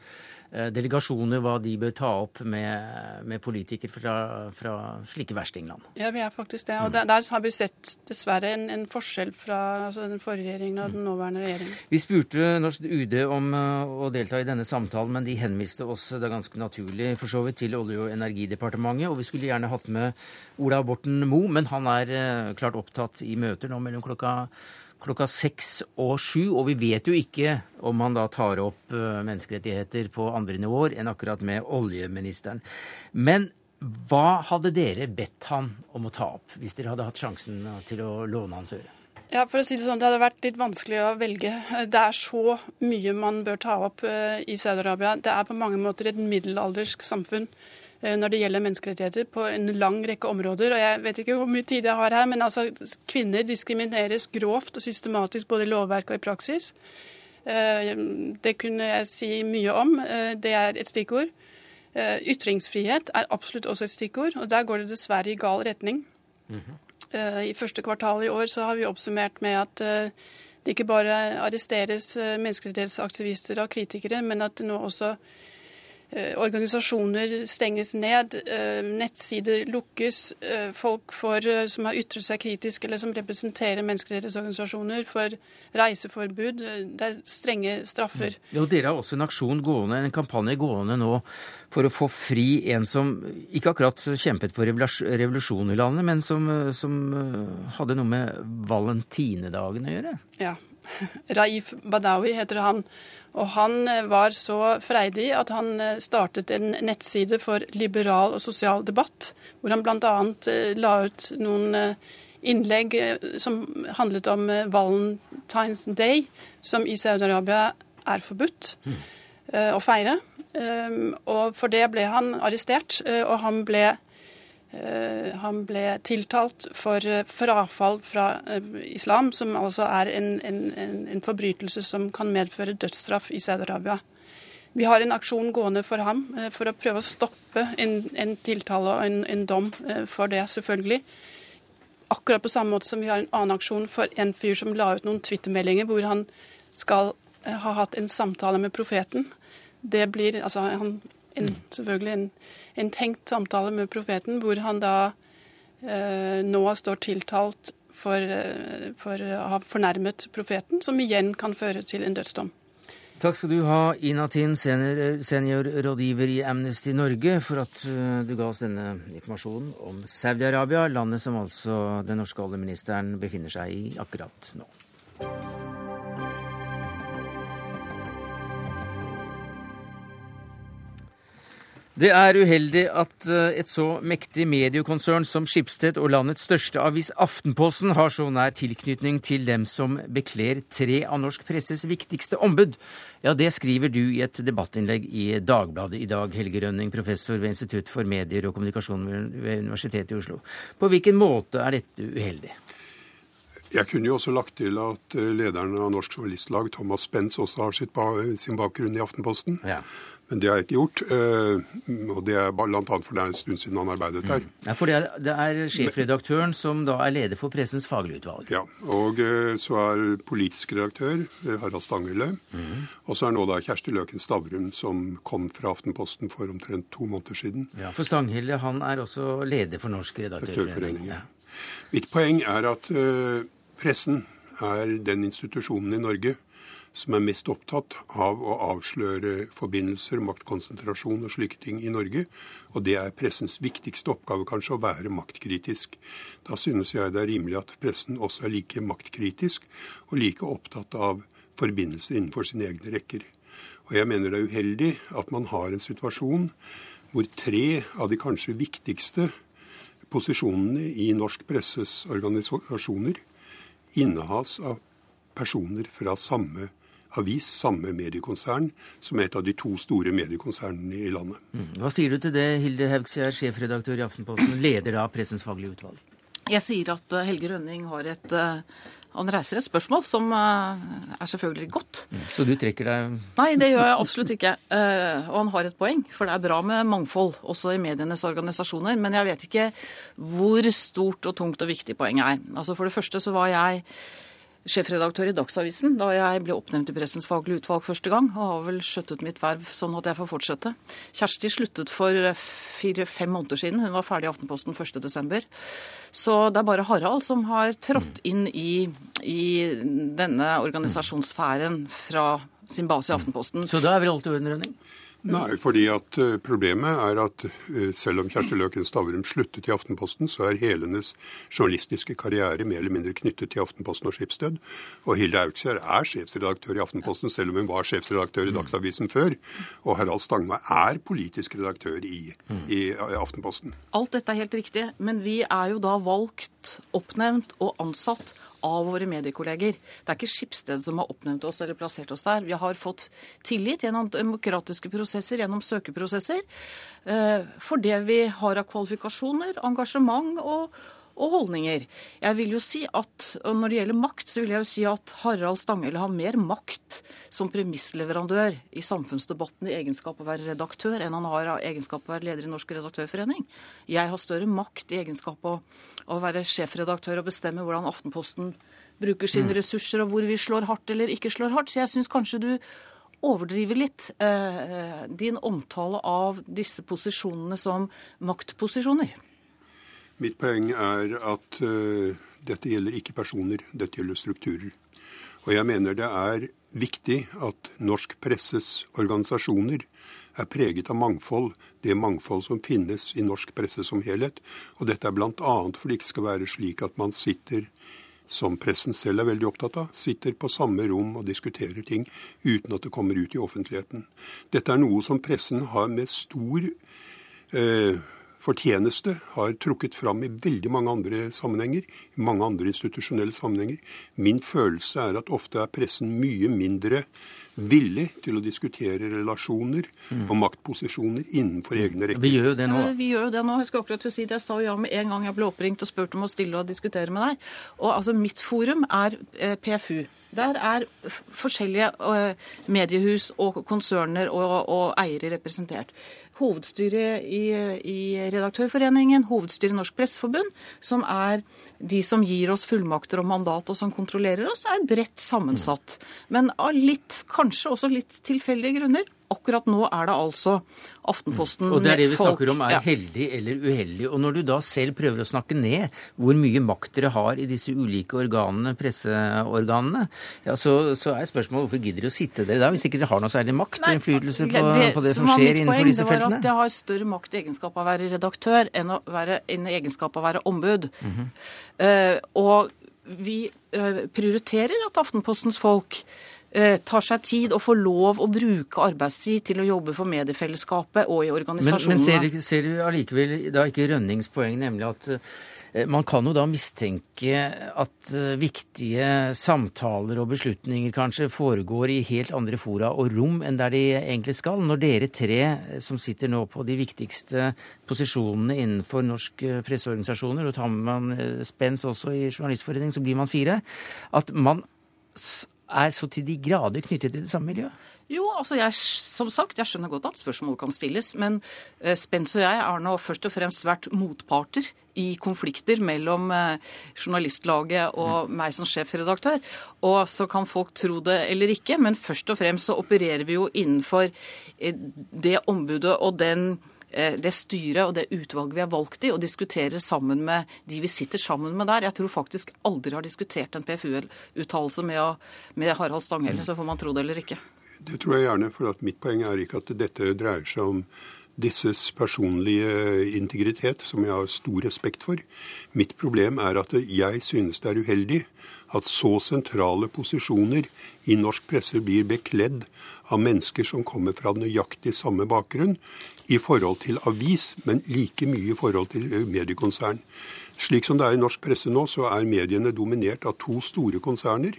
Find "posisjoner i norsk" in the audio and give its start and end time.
549.92-551.46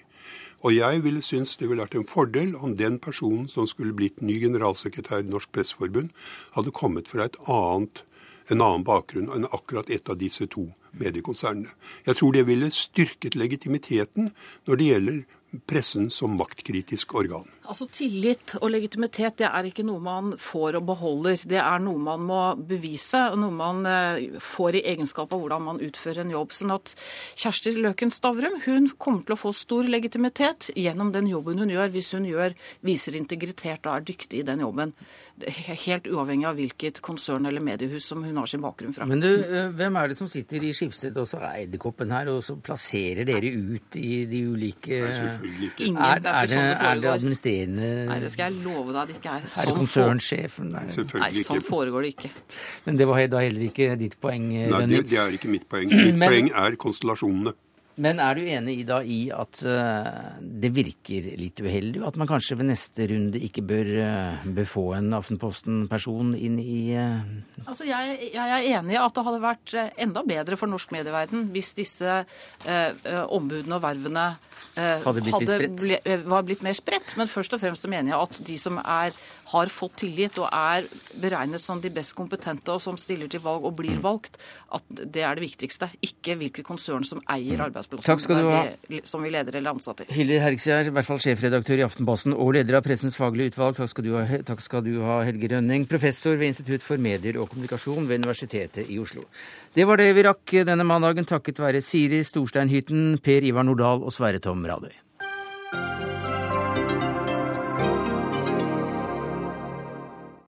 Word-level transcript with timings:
Og 0.64 0.76
jeg 0.76 1.04
ville 1.04 1.22
synes 1.22 1.58
det 1.60 1.68
ville 1.68 1.84
vært 1.84 1.98
en 2.00 2.08
fordel 2.08 2.56
om 2.56 2.78
den 2.80 2.98
personen 3.00 3.50
som 3.52 3.68
skulle 3.68 3.96
blitt 3.96 4.22
ny 4.24 4.40
generalsekretær 4.40 5.20
i 5.24 5.28
Norsk 5.28 5.52
Presseforbund, 5.52 6.14
hadde 6.56 6.72
kommet 6.72 7.12
fra 7.12 7.28
et 7.28 7.36
annet, 7.52 8.04
en 8.52 8.64
annen 8.64 8.86
bakgrunn 8.88 9.30
enn 9.36 9.48
akkurat 9.52 9.92
et 9.92 10.08
av 10.10 10.20
disse 10.20 10.48
to 10.52 10.70
mediekonsernene. 11.00 11.72
Jeg 12.08 12.20
tror 12.20 12.36
det 12.36 12.48
ville 12.48 12.72
styrket 12.72 13.36
legitimiteten 13.40 14.32
når 14.68 14.80
det 14.80 14.90
gjelder 14.90 15.22
pressen 15.68 16.10
som 16.10 16.38
maktkritisk 16.40 17.16
organ. 17.20 17.46
Altså 17.70 17.88
Tillit 17.92 18.56
og 18.60 18.70
legitimitet 18.74 19.40
det 19.42 19.48
er 19.48 19.68
ikke 19.70 19.86
noe 19.88 20.02
man 20.04 20.34
får 20.40 20.78
og 20.80 20.86
beholder. 20.90 21.40
Det 21.50 21.60
er 21.62 21.82
noe 21.84 22.02
man 22.02 22.24
må 22.28 22.42
bevise, 22.70 23.22
og 23.34 23.40
noe 23.42 23.56
man 23.56 23.84
eh, 23.90 24.38
får 24.44 24.80
i 24.80 24.84
egenskap 24.94 25.34
av 25.34 25.42
hvordan 25.42 25.66
man 25.66 25.82
utfører 25.84 26.24
en 26.24 26.34
jobb. 26.34 26.54
Sånn 26.56 26.74
at 26.76 26.94
Kjersti 27.40 27.76
Løken 27.80 28.14
Stavrum 28.14 28.60
hun 28.68 28.90
kommer 28.98 29.26
til 29.26 29.36
å 29.38 29.40
få 29.40 29.54
stor 29.56 29.90
legitimitet 29.90 30.70
gjennom 30.78 31.14
den 31.16 31.32
jobben 31.32 31.64
hun 31.64 31.74
gjør, 31.74 31.92
hvis 31.96 32.14
hun 32.18 32.28
gjør, 32.30 32.56
viser 32.86 33.18
integritet 33.18 33.88
og 33.88 33.96
er 33.96 34.08
dyktig 34.12 34.44
i 34.44 34.48
den 34.48 34.64
jobben. 34.64 34.94
Helt 35.48 36.08
uavhengig 36.12 36.50
av 36.50 36.60
hvilket 36.60 37.02
konsern 37.04 37.50
eller 37.50 37.64
mediehus 37.64 38.06
som 38.12 38.24
hun 38.24 38.38
har 38.38 38.50
sin 38.50 38.64
bakgrunn 38.64 38.94
fra. 38.96 39.08
Men 39.10 39.24
du, 39.24 39.32
eh, 39.32 39.72
hvem 39.74 40.00
er 40.02 40.12
det 40.12 40.20
som 40.20 40.30
sitter 40.32 40.64
i 40.68 40.74
Skipsted 40.76 41.18
og 41.18 41.30
så 41.30 41.42
er 41.42 41.64
edderkoppen 41.66 42.14
her, 42.14 42.30
og 42.34 42.44
så 42.46 42.58
plasserer 42.60 43.26
dere 43.28 43.50
ut 43.50 43.98
i 44.00 44.24
de 44.30 44.46
ulike 44.52 45.00
Nei, 45.04 45.14
selvfølgelig 45.16 45.72
ikke. 45.72 45.88
Ingen, 45.88 46.04
er, 46.04 46.22
det 46.24 46.30
er 46.30 46.44
er, 46.44 46.48
det, 46.48 46.58
er 46.58 47.02
det 47.02 47.10
er 47.10 47.20
det 47.24 47.28
administrerende 47.54 48.06
Nei, 48.10 48.20
det 48.24 48.32
skal 48.34 48.52
jeg 48.52 48.64
love 48.64 48.94
deg 48.94 49.02
at 49.02 49.12
det 49.12 49.18
ikke 49.20 49.34
er. 49.34 49.48
Er 49.50 49.70
det 49.70 49.76
konsernsjefen? 49.78 50.72
Nei, 50.74 50.86
konsernsjefen? 50.88 51.20
Nei. 51.20 51.34
Nei, 51.34 51.44
sånn 51.44 51.60
ikke. 51.60 51.68
foregår 51.70 52.08
det 52.08 52.14
ikke. 52.16 52.32
Men 52.86 53.02
det 53.02 53.10
var 53.10 53.28
da 53.34 53.44
heller 53.44 53.68
ikke 53.68 53.92
ditt 54.00 54.18
poeng, 54.22 54.50
Nei, 54.54 54.86
det, 54.90 55.04
det 55.12 55.22
er 55.22 55.38
ikke 55.38 55.52
mitt 55.52 55.70
poeng. 55.70 55.94
Mitt 55.94 56.18
Men- 56.18 56.30
poeng 56.30 56.52
er 56.66 56.80
konstellasjonene. 56.82 57.56
Men 58.02 58.18
er 58.18 58.34
du 58.34 58.48
enig 58.50 58.74
i 58.82 58.86
da 58.90 58.96
i 59.06 59.20
at 59.30 59.60
eh, 59.70 60.38
det 60.42 60.72
virker 60.74 61.28
litt 61.38 61.62
uheldig, 61.62 62.02
at 62.08 62.16
man 62.18 62.30
kanskje 62.30 62.58
ved 62.58 62.72
neste 62.72 63.06
runde 63.12 63.38
ikke 63.38 63.62
bør, 63.70 63.92
eh, 64.02 64.48
bør 64.50 64.66
få 64.66 64.86
en 64.98 65.14
Aftenposten-person 65.14 66.32
inn 66.34 66.58
i 66.58 66.96
eh, 66.98 67.22
Altså, 67.68 67.86
jeg, 67.86 68.32
jeg 68.34 68.50
er 68.56 68.80
enig 68.80 68.96
i 68.96 68.98
at 68.98 69.14
det 69.14 69.26
hadde 69.28 69.44
vært 69.44 69.76
enda 70.02 70.24
bedre 70.26 70.58
for 70.58 70.72
norsk 70.74 70.90
medieverden 70.96 71.46
hvis 71.54 71.70
disse 71.78 72.18
ombudene 72.66 73.78
og 73.78 73.86
vervene 73.86 74.26
Hadde 74.76 75.22
blitt 75.22 75.36
hadde 75.36 75.70
ble, 75.78 76.00
eh, 76.02 76.24
var 76.26 76.44
blitt 76.48 76.64
mer 76.66 76.74
spredt. 76.74 77.16
Men 77.20 77.30
først 77.30 77.54
og 77.54 77.62
fremst 77.62 77.86
så 77.86 77.90
mener 77.92 78.14
jeg 78.14 78.20
at 78.20 78.40
de 78.48 78.58
som 78.58 78.80
er, 78.80 79.14
har 79.54 79.70
fått 79.70 79.98
tillit 80.02 80.38
og 80.42 80.48
er 80.50 80.88
beregnet 81.22 81.62
som 81.62 81.82
de 81.82 81.92
best 81.94 82.16
kompetente, 82.18 82.74
og 82.74 82.82
som 82.82 82.98
stiller 82.98 83.30
til 83.30 83.44
valg 83.44 83.66
og 83.66 83.74
Mm. 83.74 83.78
blir 83.78 84.02
valgt, 84.02 84.38
at 84.72 84.84
det 84.90 85.22
er 85.22 85.36
det 85.36 85.44
viktigste. 85.44 85.90
Ikke 86.02 86.38
hvilke 86.38 86.64
konsern 86.64 87.06
som 87.06 87.22
eier 87.30 87.58
Takk 87.58 87.74
arbeidsplassen 87.74 88.80
vi, 88.90 89.02
som 89.04 89.22
vi 89.22 89.30
leder 89.30 89.56
eller 89.56 89.74
ansatte 89.74 90.08
i. 90.08 90.14
Hilde 90.14 90.40
Herksgjerd, 90.40 90.88
i 90.88 90.94
hvert 90.96 91.06
fall 91.06 91.18
sjefredaktør 91.18 91.82
i 91.82 91.86
Aftenposten 91.86 92.34
og 92.34 92.54
leder 92.54 92.78
av 92.78 92.84
Pressens 92.84 93.16
faglige 93.16 93.54
utvalg. 93.54 93.76
Takk 93.76 93.90
skal, 93.90 94.04
du 94.04 94.14
ha, 94.16 94.26
takk 94.46 94.62
skal 94.62 94.84
du 94.86 95.02
ha, 95.04 95.22
Helge 95.24 95.50
Rønning, 95.54 95.88
professor 95.90 96.36
ved 96.36 96.54
Institutt 96.54 96.82
for 96.82 96.98
medier 96.98 97.40
og 97.42 97.50
kommunikasjon 97.50 98.08
ved 98.08 98.24
Universitetet 98.24 98.90
i 98.90 99.00
Oslo. 99.02 99.26
Det 99.74 99.88
var 99.90 99.98
det 99.98 100.12
vi 100.14 100.24
rakk 100.26 100.52
denne 100.68 100.86
mandagen 100.86 101.26
takket 101.26 101.58
være 101.58 101.82
Siri 101.82 102.22
Storsteinhytten, 102.24 103.18
Per 103.24 103.46
Ivar 103.48 103.66
Nordahl 103.66 104.04
og 104.06 104.14
Sverre 104.14 104.40
Tom 104.44 104.53
Radøy. 104.62 104.94